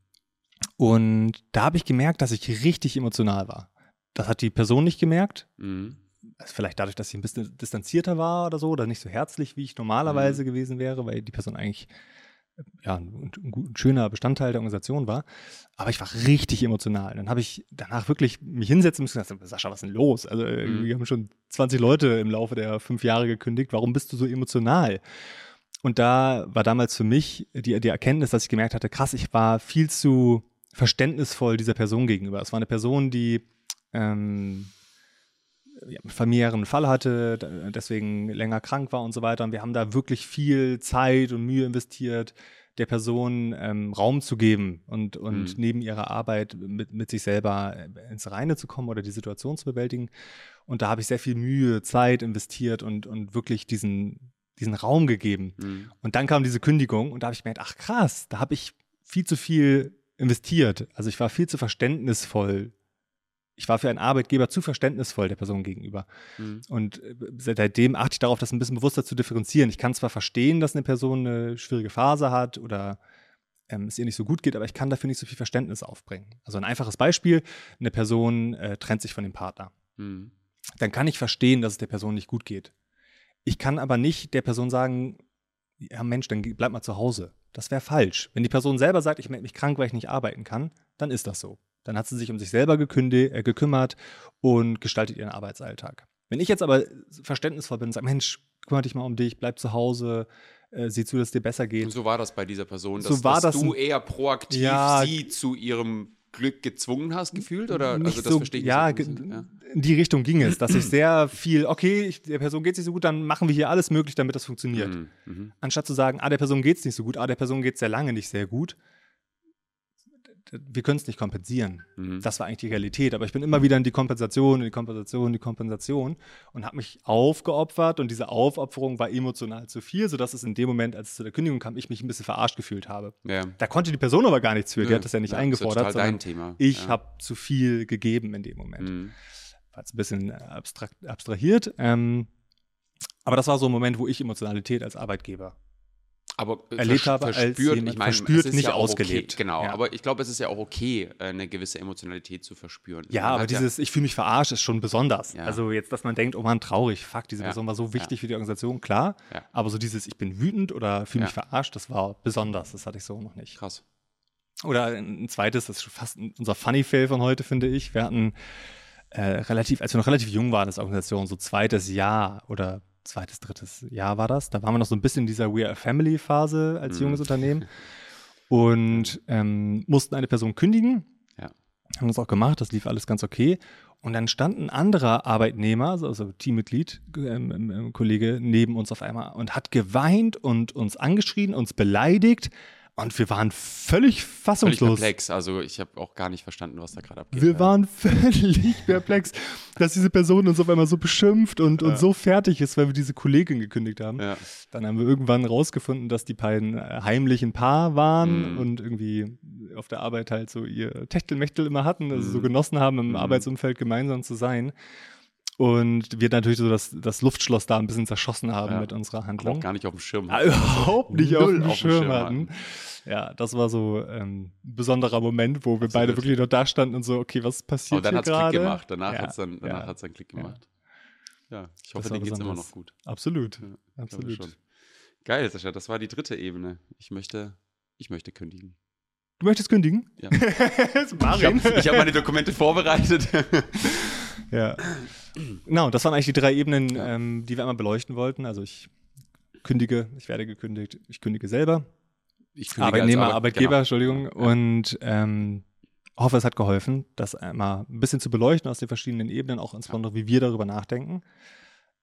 und 0.78 1.44
da 1.52 1.64
habe 1.64 1.78
ich 1.78 1.86
gemerkt, 1.86 2.22
dass 2.22 2.32
ich 2.32 2.64
richtig 2.64 2.98
emotional 2.98 3.48
war. 3.48 3.72
Das 4.14 4.28
hat 4.28 4.42
die 4.42 4.50
Person 4.50 4.84
nicht 4.84 5.00
gemerkt. 5.00 5.48
Mhm. 5.58 5.96
Also 6.38 6.54
vielleicht 6.54 6.80
dadurch, 6.80 6.96
dass 6.96 7.10
sie 7.10 7.18
ein 7.18 7.22
bisschen 7.22 7.56
distanzierter 7.58 8.18
war 8.18 8.48
oder 8.48 8.60
so, 8.60 8.70
oder 8.70 8.86
nicht 8.88 9.00
so 9.00 9.10
herzlich, 9.10 9.56
wie 9.56 9.64
ich 9.64 9.78
normalerweise 9.78 10.44
gewesen 10.44 10.78
wäre, 10.80 11.06
weil 11.06 11.22
die 11.22 11.32
Person 11.32 11.56
eigentlich 11.56 11.88
ja, 12.84 12.96
ein, 12.96 13.32
ein, 13.44 13.74
schöner 13.76 14.10
Bestandteil 14.10 14.52
der 14.52 14.62
Organisation 14.62 15.08
war. 15.08 15.24
Aber 15.78 15.90
ich 15.90 16.00
war 16.00 16.10
richtig 16.28 16.64
emotional. 16.64 17.16
Dann 17.16 17.30
habe 17.30 17.40
ich 17.40 17.66
danach 17.72 18.08
wirklich 18.10 18.42
mich 18.42 18.68
hinsetzen 18.68 19.04
müssen 19.04 19.20
und 19.20 19.28
gesagt, 19.28 19.48
Sascha, 19.48 19.70
was 19.70 19.78
ist 19.78 19.88
denn 19.88 19.96
los? 19.96 20.26
Also 20.26 20.44
äh, 20.46 20.68
Mhm. 20.68 20.84
wir 20.86 20.96
haben 20.96 21.06
schon 21.06 21.30
20 21.50 21.80
Leute 21.80 22.08
im 22.20 22.30
Laufe 22.30 22.56
der 22.56 22.80
fünf 22.80 23.04
Jahre 23.04 23.28
gekündigt. 23.28 23.74
Warum 23.74 23.94
bist 23.94 24.12
du 24.12 24.18
so 24.18 24.26
emotional? 24.26 25.00
Und 25.82 25.98
da 26.00 26.46
war 26.50 26.64
damals 26.64 26.96
für 26.98 27.06
mich 27.06 27.48
die, 27.54 27.80
die 27.80 27.88
Erkenntnis, 27.88 28.32
dass 28.32 28.44
ich 28.44 28.50
gemerkt 28.50 28.76
hatte, 28.76 28.90
krass, 28.90 29.14
ich 29.14 29.34
war 29.34 29.60
viel 29.60 29.90
zu 29.90 30.44
verständnisvoll 30.74 31.58
dieser 31.58 31.74
Person 31.74 32.06
gegenüber. 32.08 32.42
Es 32.42 32.52
war 32.52 32.58
eine 32.58 32.66
Person, 32.66 33.10
die 33.12 33.42
ähm, 33.94 34.66
ja, 35.88 36.00
familiären 36.06 36.66
Fall 36.66 36.88
hatte, 36.88 37.72
deswegen 37.74 38.30
länger 38.30 38.62
krank 38.62 38.92
war 38.92 39.04
und 39.04 39.14
so 39.14 39.22
weiter. 39.22 39.44
Und 39.44 39.52
wir 39.52 39.62
haben 39.62 39.74
da 39.74 39.94
wirklich 39.94 40.28
viel 40.28 40.80
Zeit 40.80 41.32
und 41.32 41.46
Mühe 41.46 41.66
investiert, 41.66 42.34
der 42.78 42.86
Person 42.86 43.54
ähm, 43.60 43.94
Raum 43.94 44.22
zu 44.22 44.38
geben 44.38 44.84
und, 44.88 45.18
und 45.18 45.44
Mhm. 45.44 45.54
neben 45.58 45.82
ihrer 45.82 46.10
Arbeit 46.10 46.56
mit, 46.58 46.94
mit 46.94 47.12
sich 47.12 47.24
selber 47.24 47.76
äh, 47.76 48.12
ins 48.12 48.32
Reine 48.32 48.56
zu 48.56 48.68
kommen 48.68 48.88
oder 48.88 49.02
die 49.02 49.12
Situation 49.12 49.58
zu 49.58 49.66
bewältigen. 49.66 50.10
Und 50.66 50.82
da 50.82 50.88
habe 50.88 51.02
ich 51.02 51.08
sehr 51.08 51.20
viel 51.20 51.36
Mühe, 51.36 51.82
Zeit 51.82 52.22
investiert 52.22 52.82
und, 52.82 53.06
und 53.06 53.34
wirklich 53.34 53.68
diesen, 53.68 54.32
diesen 54.60 54.76
Raum 54.76 55.08
gegeben. 55.08 55.54
Mhm. 55.58 55.92
Und 56.02 56.16
dann 56.16 56.26
kam 56.26 56.44
diese 56.44 56.62
Kündigung 56.62 57.12
und 57.12 57.22
da 57.22 57.28
habe 57.28 57.34
ich 57.34 57.44
gemerkt, 57.44 57.60
ach 57.62 57.76
krass, 57.76 58.28
da 58.30 58.40
habe 58.40 58.54
ich 58.54 58.74
viel 59.04 59.26
zu 59.26 59.36
viel 59.36 59.94
investiert. 60.18 60.88
Also 60.94 61.10
ich 61.10 61.20
war 61.20 61.30
viel 61.30 61.48
zu 61.48 61.58
verständnisvoll. 61.58 62.72
Ich 63.60 63.68
war 63.68 63.78
für 63.78 63.90
einen 63.90 64.00
Arbeitgeber 64.00 64.48
zu 64.48 64.62
verständnisvoll 64.62 65.28
der 65.28 65.36
Person 65.36 65.64
gegenüber. 65.64 66.08
Mhm. 66.38 66.62
Und 66.70 67.04
äh, 67.04 67.16
seitdem 67.38 67.94
achte 67.94 68.14
ich 68.14 68.20
darauf, 68.20 68.40
das 68.40 68.54
ein 68.54 68.60
bisschen 68.60 68.78
bewusster 68.78 69.04
zu 69.04 69.16
differenzieren. 69.16 69.70
Ich 69.70 69.78
kann 69.78 69.94
zwar 69.94 70.10
verstehen, 70.10 70.62
dass 70.62 70.76
eine 70.76 70.84
Person 70.84 71.28
eine 71.28 71.58
schwierige 71.58 71.90
Phase 71.90 72.32
hat 72.32 72.58
oder 72.58 73.00
ähm, 73.68 73.90
es 73.90 74.00
ihr 74.00 74.06
nicht 74.06 74.16
so 74.16 74.24
gut 74.24 74.44
geht, 74.44 74.56
aber 74.56 74.64
ich 74.64 74.74
kann 74.74 74.90
dafür 74.90 75.10
nicht 75.10 75.20
so 75.20 75.26
viel 75.26 75.36
Verständnis 75.36 75.84
aufbringen. 75.84 76.36
Also 76.46 76.58
ein 76.58 76.64
einfaches 76.64 76.96
Beispiel, 76.96 77.44
eine 77.82 77.92
Person 77.92 78.54
äh, 78.54 78.78
trennt 78.78 79.02
sich 79.02 79.14
von 79.14 79.26
dem 79.26 79.34
Partner. 79.34 79.74
Mhm. 79.98 80.32
Dann 80.78 80.94
kann 80.94 81.08
ich 81.08 81.18
verstehen, 81.18 81.62
dass 81.62 81.74
es 81.74 81.78
der 81.78 81.88
Person 81.88 82.16
nicht 82.16 82.28
gut 82.28 82.46
geht. 82.46 82.72
Ich 83.44 83.58
kann 83.58 83.78
aber 83.78 83.98
nicht 83.98 84.34
der 84.34 84.42
Person 84.42 84.70
sagen, 84.70 85.18
ja 85.80 86.02
Mensch, 86.04 86.30
dann 86.30 86.42
bleib 86.42 86.72
mal 86.72 86.82
zu 86.82 86.96
Hause. 86.96 87.34
Das 87.52 87.72
wäre 87.72 87.82
falsch. 87.82 88.30
Wenn 88.34 88.44
die 88.44 88.50
Person 88.50 88.78
selber 88.78 89.02
sagt, 89.02 89.20
ich 89.20 89.30
melde 89.30 89.44
mich 89.44 89.54
krank, 89.54 89.78
weil 89.78 89.88
ich 89.88 89.94
nicht 89.94 90.08
arbeiten 90.08 90.46
kann, 90.46 90.72
dann 90.98 91.12
ist 91.12 91.28
das 91.28 91.42
so. 91.42 91.60
Dann 91.84 91.98
hat 91.98 92.08
sie 92.08 92.18
sich 92.18 92.32
um 92.32 92.40
sich 92.40 92.50
selber 92.50 92.80
äh, 92.80 93.44
gekümmert 93.44 93.96
und 94.42 94.82
gestaltet 94.82 95.18
ihren 95.18 95.30
Arbeitsalltag. 95.30 96.08
Wenn 96.30 96.40
ich 96.40 96.48
jetzt 96.48 96.62
aber 96.62 96.84
verständnisvoll 97.24 97.80
bin 97.80 97.90
und 97.90 97.94
sage, 97.94 98.06
Mensch, 98.06 98.40
kümmere 98.68 98.84
dich 98.84 98.96
mal 98.96 99.04
um 99.04 99.16
dich, 99.16 99.40
bleib 99.40 99.58
zu 99.60 99.74
Hause, 99.74 100.28
äh, 100.72 100.90
sieh 100.90 101.06
zu, 101.06 101.18
dass 101.18 101.30
es 101.30 101.32
dir 101.32 101.42
besser 101.42 101.68
geht. 101.68 101.86
Und 101.86 101.92
so 101.92 102.06
war 102.06 102.18
das 102.18 102.36
bei 102.36 102.46
dieser 102.46 102.66
Person, 102.66 103.02
So 103.02 103.10
dass, 103.10 103.24
war 103.24 103.42
dass 103.42 103.56
das 103.56 103.62
du 103.62 103.74
eher 103.74 104.00
proaktiv 104.00 104.62
Ja. 104.62 105.04
sie 105.04 105.28
zu 105.28 105.56
ihrem 105.56 106.10
Glück 106.32 106.62
gezwungen 106.62 107.16
hast, 107.16 107.34
gefühlt? 107.34 107.72
Oder 107.72 107.98
Nicht 107.98 108.08
also 108.08 108.22
das 108.22 108.32
so, 108.32 108.38
verstehe 108.38 108.62
ich 108.62 108.68
ja, 108.68 108.94
so 108.96 109.04
ja. 109.04 109.46
in 109.74 109.82
die 109.82 109.96
Richtung 109.96 110.24
ging 110.24 110.44
es, 110.44 110.60
dass 110.60 110.76
ich 110.76 110.86
sehr 110.86 111.28
viel, 111.28 111.66
okay, 111.66 112.04
ich, 112.04 112.22
der 112.22 112.38
Person 112.38 112.64
geht 112.64 112.74
es 112.74 112.78
nicht 112.80 112.86
so 112.86 112.94
gut, 112.94 113.04
dann 113.04 113.24
machen 113.24 113.48
wir 113.48 113.56
hier 113.56 113.70
alles 113.70 113.90
möglich, 113.90 114.14
damit 114.14 114.36
das 114.36 114.46
funktioniert. 114.46 114.94
Mhm. 114.94 115.10
Mhm. 115.26 115.52
Anstatt 115.60 115.88
zu 115.88 115.94
sagen, 115.94 116.20
ah, 116.22 116.30
der 116.30 116.38
Person 116.38 116.62
geht 116.62 116.78
es 116.78 116.86
nicht 116.86 116.96
so 116.96 117.04
gut, 117.04 117.18
ah, 117.18 117.26
der 117.26 117.36
Person 117.36 117.64
geht 117.64 117.76
es 117.76 117.80
sehr 117.80 117.90
lange 117.90 118.14
nicht 118.14 118.30
sehr 118.30 118.46
gut. 118.46 118.76
Wir 120.52 120.82
können 120.82 120.98
es 120.98 121.08
nicht 121.08 121.18
kompensieren. 121.18 121.84
Mhm. 121.96 122.22
Das 122.22 122.40
war 122.40 122.48
eigentlich 122.48 122.58
die 122.58 122.68
Realität. 122.68 123.14
Aber 123.14 123.26
ich 123.26 123.32
bin 123.32 123.44
immer 123.44 123.62
wieder 123.62 123.78
in 123.78 123.84
die 123.84 123.92
Kompensation, 123.92 124.60
in 124.60 124.66
die 124.66 124.72
Kompensation, 124.72 125.28
in 125.28 125.34
die 125.34 125.40
Kompensation 125.40 126.18
und 126.54 126.66
habe 126.66 126.78
mich 126.78 127.00
aufgeopfert 127.04 128.00
und 128.00 128.10
diese 128.10 128.30
Aufopferung 128.30 129.00
war 129.00 129.10
emotional 129.10 129.68
zu 129.68 129.82
viel, 129.82 130.10
sodass 130.10 130.34
es 130.34 130.44
in 130.44 130.54
dem 130.56 130.68
Moment, 130.68 130.96
als 130.96 131.10
es 131.10 131.16
zu 131.16 131.24
der 131.24 131.32
Kündigung 131.32 131.60
kam, 131.60 131.78
ich 131.78 131.90
mich 131.90 132.02
ein 132.04 132.08
bisschen 132.08 132.26
verarscht 132.26 132.56
gefühlt 132.56 132.90
habe. 132.90 133.14
Ja. 133.24 133.44
Da 133.58 133.68
konnte 133.68 133.92
die 133.92 133.98
Person 133.98 134.26
aber 134.26 134.42
gar 134.42 134.54
nichts 134.54 134.74
für, 134.74 134.86
die 134.86 134.94
hat 134.94 135.06
das 135.06 135.12
ja 135.12 135.20
nicht 135.20 135.32
Ja, 135.32 135.38
ist 135.38 135.44
eingefordert, 135.44 135.78
total 135.88 135.92
sondern 135.94 136.12
dein 136.12 136.20
Thema. 136.20 136.56
ich 136.58 136.88
habe 136.88 137.06
zu 137.20 137.36
viel 137.36 137.86
gegeben 137.86 138.34
in 138.34 138.44
dem 138.44 138.58
Moment. 138.58 138.90
Mhm. 138.90 139.12
War 139.72 139.80
jetzt 139.80 139.94
ein 139.94 139.98
bisschen 139.98 140.30
äh, 140.30 140.34
abstrakt, 140.34 140.94
abstrahiert. 141.06 141.74
Ähm, 141.78 142.28
aber 143.24 143.36
das 143.36 143.48
war 143.48 143.58
so 143.58 143.68
ein 143.68 143.72
Moment, 143.72 144.00
wo 144.00 144.08
ich 144.08 144.20
Emotionalität 144.20 144.84
als 144.84 144.96
Arbeitgeber 144.96 145.56
aber 146.40 146.60
erlebt 146.72 147.02
vers- 147.02 147.08
habe, 147.14 147.26
als 147.28 147.36
verspürt, 147.36 147.76
jemand 147.76 147.94
ich 147.94 148.00
meine, 148.00 148.14
verspürt, 148.14 148.54
nicht 148.54 148.66
ja 148.68 148.74
ausgelebt. 148.74 149.34
Okay, 149.34 149.44
genau, 149.44 149.64
Ja. 149.64 149.74
aber 149.74 149.94
ich 149.94 150.02
glaube, 150.02 150.22
es 150.24 150.30
ist 150.30 150.40
ja 150.40 150.48
auch 150.48 150.58
okay, 150.58 151.10
eine 151.20 151.48
gewisse 151.48 151.80
Emotionalität 151.80 152.44
zu 152.44 152.56
verspüren. 152.56 153.06
Ja, 153.10 153.24
Man 153.24 153.32
aber 153.34 153.48
dieses, 153.48 153.78
ich 153.80 153.92
fühle 153.92 154.04
mich 154.04 154.16
verarscht, 154.16 154.52
ist 154.52 154.62
schon 154.62 154.82
besonders. 154.82 155.34
Ja. 155.34 155.44
Also 155.44 155.72
jetzt, 155.72 155.92
dass 155.92 156.04
man 156.04 156.16
denkt, 156.16 156.36
oh 156.36 156.42
man, 156.42 156.60
traurig, 156.60 157.06
fuck, 157.06 157.28
diese 157.28 157.44
Ja. 157.44 157.50
Person 157.50 157.68
war 157.68 157.76
so 157.76 157.94
wichtig 157.94 158.22
für 158.22 158.28
die 158.28 158.34
Organisation, 158.34 158.82
klar. 158.82 159.16
Ja. 159.34 159.44
Aber 159.52 159.70
so 159.70 159.78
dieses, 159.78 160.08
ich 160.08 160.18
bin 160.18 160.40
wütend 160.40 160.72
oder 160.72 161.06
fühle 161.06 161.26
mich 161.26 161.36
Ja. 161.36 161.44
verarscht, 161.44 161.76
das 161.76 161.90
war 161.90 162.16
besonders. 162.24 162.72
Das 162.72 162.86
hatte 162.86 162.98
ich 162.98 163.04
so 163.04 163.22
noch 163.22 163.36
nicht. 163.36 163.58
krass. 163.58 163.84
Oder 164.64 164.88
ein 164.88 165.30
zweites, 165.30 165.68
das 165.68 165.78
ist 165.78 165.84
fast 165.86 166.18
unser 166.38 166.56
Funny 166.56 166.84
Fail 166.84 167.08
von 167.08 167.22
heute, 167.22 167.44
finde 167.44 167.68
ich. 167.68 167.94
Wir 167.94 168.04
hatten 168.04 168.34
äh, 169.12 169.22
relativ, 169.22 169.82
als 169.82 169.94
wir 169.94 169.98
noch 169.98 170.08
relativ 170.08 170.28
jung 170.30 170.52
waren 170.52 170.68
als 170.68 170.78
Organisation, 170.80 171.28
so 171.28 171.36
zweites 171.36 171.90
Jahr 171.90 172.44
oder 172.48 172.82
zweites, 173.10 173.40
drittes 173.40 173.86
Jahr 173.90 174.18
war 174.18 174.28
das. 174.28 174.50
Da 174.50 174.62
waren 174.64 174.74
wir 174.74 174.80
noch 174.80 174.86
so 174.86 174.96
ein 174.96 175.02
bisschen 175.02 175.22
in 175.24 175.28
dieser 175.28 175.54
We 175.54 175.66
Are 175.66 175.76
Family 175.76 176.18
Phase 176.18 176.80
als 176.82 176.98
Mhm. 177.00 177.06
junges 177.08 177.20
Unternehmen 177.22 177.66
und 178.50 179.22
ähm, 179.28 179.84
mussten 179.88 180.16
eine 180.16 180.28
Person 180.28 180.56
kündigen. 180.56 181.04
Ja. 181.40 181.52
Haben 182.00 182.08
das 182.08 182.20
auch 182.20 182.28
gemacht, 182.28 182.62
das 182.62 182.72
lief 182.72 182.88
alles 182.88 183.06
ganz 183.08 183.24
okay. 183.24 183.60
Und 184.02 184.14
dann 184.14 184.28
stand 184.30 184.58
ein 184.58 184.70
anderer 184.70 185.26
Arbeitnehmer, 185.26 185.90
also- 185.90 186.08
also 186.08 186.32
Teammitglied, 186.32 187.02
ähm, 187.18 187.52
ähm, 187.52 187.72
ähm, 187.72 187.94
Kollege, 187.94 188.40
neben 188.42 188.78
uns 188.78 188.92
auf 188.94 189.02
einmal 189.02 189.34
und 189.34 189.56
hat 189.56 189.72
geweint 189.72 190.38
und 190.38 190.74
uns 190.74 190.96
angeschrien, 190.96 191.54
uns 191.54 191.74
beleidigt. 191.74 192.50
Und 193.02 193.18
wir 193.18 193.30
waren 193.30 193.52
völlig 193.52 193.90
Völlig 193.90 194.24
fassungslos. 194.24 195.00
perplex. 195.00 195.30
Also 195.30 195.62
ich 195.62 195.80
habe 195.80 195.90
auch 196.00 196.14
gar 196.16 196.30
nicht 196.30 196.44
verstanden, 196.44 196.80
was 196.82 196.94
da 196.94 197.02
gerade 197.02 197.22
abgeht. 197.22 197.42
Wir 197.42 197.54
Ja. 197.54 197.60
waren 197.60 197.86
völlig 197.98 198.86
perplex, 198.86 199.32
dass 199.78 199.94
diese 199.94 200.10
Person 200.10 200.48
uns 200.48 200.60
auf 200.60 200.70
einmal 200.70 200.86
so 200.88 200.98
beschimpft 200.98 201.60
und, 201.60 201.82
und 201.84 201.98
so 201.98 202.14
fertig 202.14 202.62
ist, 202.62 202.78
weil 202.78 202.88
wir 202.88 202.94
diese 202.94 203.14
Kollegin 203.14 203.60
gekündigt 203.60 204.00
haben. 204.02 204.20
Ja. 204.20 204.38
Dann 204.72 204.86
haben 204.86 205.00
wir 205.00 205.08
irgendwann 205.08 205.44
rausgefunden, 205.46 206.08
dass 206.10 206.24
die 206.26 206.34
beiden 206.36 206.80
heimlich 206.80 207.42
ein 207.44 207.52
Paar 207.54 207.96
waren 207.96 208.54
Mhm. 208.54 208.58
und 208.60 208.80
irgendwie 208.82 209.38
auf 209.76 209.88
der 209.88 210.02
Arbeit 210.02 210.32
halt 210.32 210.50
so 210.50 210.66
ihr 210.66 211.08
Techtelmechtel 211.10 211.66
immer 211.66 211.84
hatten, 211.86 212.12
also 212.12 212.30
so 212.30 212.38
Mhm. 212.40 212.44
genossen 212.44 212.80
haben, 212.80 213.00
im 213.00 213.10
Mhm. 213.10 213.16
Arbeitsumfeld 213.16 213.78
gemeinsam 213.78 214.24
zu 214.24 214.36
sein. 214.36 214.72
Und 215.60 216.22
wir 216.22 216.30
natürlich 216.30 216.58
so 216.58 216.70
das, 216.70 216.90
das 216.94 217.22
Luftschloss 217.22 217.66
da 217.66 217.78
ein 217.80 217.86
bisschen 217.86 218.08
zerschossen 218.08 218.54
haben 218.56 218.72
Ja. 218.76 218.80
mit 218.80 218.94
unserer 218.94 219.26
Handlung. 219.28 219.58
auch 219.58 219.60
gar 219.60 219.74
nicht 219.74 219.86
auf 219.86 219.94
dem 219.94 220.00
Schirm. 220.00 220.30
Ah, 220.30 220.42
überhaupt 220.42 221.12
nicht 221.12 221.36
auf 221.36 221.48
dem 221.50 221.64
auf 221.64 221.68
dem 221.68 221.76
Schirm 221.76 222.04
Schirm 222.04 222.12
hatten. 222.14 222.50
Ja, 223.06 223.34
das 223.34 223.54
war 223.56 223.68
so 223.68 224.02
ähm, 224.08 224.44
ein 224.46 224.52
besonderer 224.64 225.20
Moment, 225.20 225.66
wo 225.66 225.72
wir 225.82 225.88
Absolut. 225.88 225.94
beide 225.94 226.16
wirklich 226.18 226.38
noch 226.40 226.48
da 226.48 226.66
standen 226.66 226.96
und 226.96 227.04
so, 227.04 227.20
okay, 227.20 227.44
was 227.44 227.62
passiert 227.62 228.06
Aber 228.06 228.10
dann 228.10 228.24
hier 228.24 228.36
hat 228.38 228.44
es 228.46 228.50
Klick 228.52 228.62
gemacht. 228.64 228.86
Danach 228.90 229.14
Ja, 229.14 229.20
hat 229.20 229.30
es 229.32 229.36
dann, 229.36 229.60
danach 229.60 229.80
ja. 229.82 229.88
hat's 229.88 230.02
dann 230.02 230.14
Klick 230.14 230.32
Ja. 230.34 230.42
gemacht. 230.42 230.68
Ja, 231.50 231.70
ich 231.86 231.94
hoffe, 231.94 232.10
dir 232.14 232.20
geht 232.22 232.32
es 232.32 232.40
immer 232.40 232.56
noch 232.56 232.72
gut. 232.72 232.94
Absolut, 233.04 233.60
Ja, 233.60 234.04
absolut. 234.04 234.38
schon. 234.38 234.54
Geil, 235.26 235.50
Sascha, 235.52 235.74
das 235.74 235.90
war 235.90 236.00
die 236.00 236.08
dritte 236.08 236.38
Ebene. 236.38 236.80
Ich 237.00 237.12
möchte, 237.12 237.58
ich 237.98 238.10
möchte 238.10 238.32
kündigen. 238.32 238.78
Du 239.40 239.46
möchtest 239.46 239.68
kündigen? 239.70 240.10
Ja. 240.22 240.30
Ist 241.02 241.14
Ich 241.14 241.20
Marin. 241.20 241.62
habe 241.64 241.82
hab 241.82 241.98
meine 241.98 242.12
Dokumente 242.14 242.54
vorbereitet. 242.54 243.28
Ja. 244.52 244.76
Genau, 245.66 245.90
das 245.90 246.04
waren 246.06 246.14
eigentlich 246.14 246.26
die 246.26 246.34
drei 246.34 246.54
Ebenen, 246.54 246.90
Ja. 246.90 247.16
ähm, 247.16 247.46
die 247.46 247.56
wir 247.58 247.64
einmal 247.64 247.76
beleuchten 247.76 248.16
wollten. 248.16 248.46
Also 248.46 248.62
ich 248.62 248.90
kündige, 249.64 250.10
ich 250.18 250.28
werde 250.30 250.46
gekündigt, 250.46 251.00
ich 251.08 251.22
kündige 251.22 251.48
selber. 251.48 251.86
Ich 252.54 252.70
kündige 252.70 252.86
Arbeitnehmer, 252.88 253.24
Arbeit- 253.24 253.36
Arbeitgeber, 253.36 253.68
genau. 253.70 253.78
Entschuldigung. 253.80 254.24
Ja. 254.24 254.32
Und 254.32 254.98
ähm, 255.02 255.64
hoffe, 256.18 256.38
es 256.38 256.44
hat 256.44 256.56
geholfen, 256.56 257.06
das 257.16 257.36
einmal 257.36 257.86
ein 257.90 258.00
bisschen 258.00 258.20
zu 258.20 258.30
beleuchten 258.30 258.70
aus 258.70 258.80
den 258.80 258.88
verschiedenen 258.88 259.30
Ebenen, 259.30 259.60
auch 259.60 259.74
insbesondere, 259.74 260.14
wie 260.16 260.28
wir 260.28 260.40
darüber 260.42 260.66
nachdenken. 260.66 261.22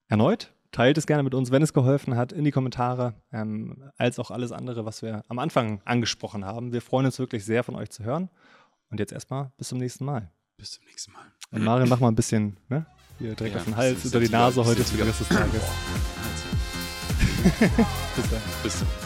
Erneut, 0.08 0.52
teilt 0.70 0.96
es 0.98 1.06
gerne 1.06 1.22
mit 1.22 1.34
uns, 1.34 1.50
wenn 1.50 1.62
es 1.62 1.72
geholfen 1.72 2.16
hat, 2.16 2.32
in 2.32 2.44
die 2.44 2.52
Kommentare, 2.52 3.14
ähm, 3.32 3.90
als 3.96 4.18
auch 4.18 4.30
alles 4.30 4.52
andere, 4.52 4.84
was 4.84 5.02
wir 5.02 5.24
am 5.28 5.38
Anfang 5.38 5.80
angesprochen 5.84 6.44
haben. 6.44 6.72
Wir 6.72 6.80
freuen 6.80 7.06
uns 7.06 7.18
wirklich 7.18 7.44
sehr, 7.44 7.64
von 7.64 7.74
euch 7.74 7.90
zu 7.90 8.04
hören. 8.04 8.30
Und 8.88 9.00
jetzt 9.00 9.12
erstmal 9.12 9.50
bis 9.58 9.68
zum 9.68 9.78
nächsten 9.78 10.04
Mal. 10.04 10.30
Bis 10.58 10.72
zum 10.72 10.84
nächsten 10.84 11.12
Mal. 11.12 11.24
Und 11.52 11.64
Marin, 11.64 11.88
mach 11.88 12.00
mal 12.00 12.08
ein 12.08 12.14
bisschen, 12.14 12.56
ne? 12.68 12.84
Hier 13.18 13.34
direkt 13.34 13.54
Ja, 13.54 13.60
auf 13.60 13.64
den 13.64 13.76
Hals, 13.76 14.04
unter 14.04 14.20
die 14.20 14.28
Nase 14.28 14.64
heute 14.64 14.84
für 14.84 14.96
den 14.96 15.06
Rest 15.06 15.20
des 15.20 15.28
Tages. 15.28 15.62
Bis 18.16 18.30
dann. 18.30 18.40
bis 18.62 18.78
dann. 18.80 19.05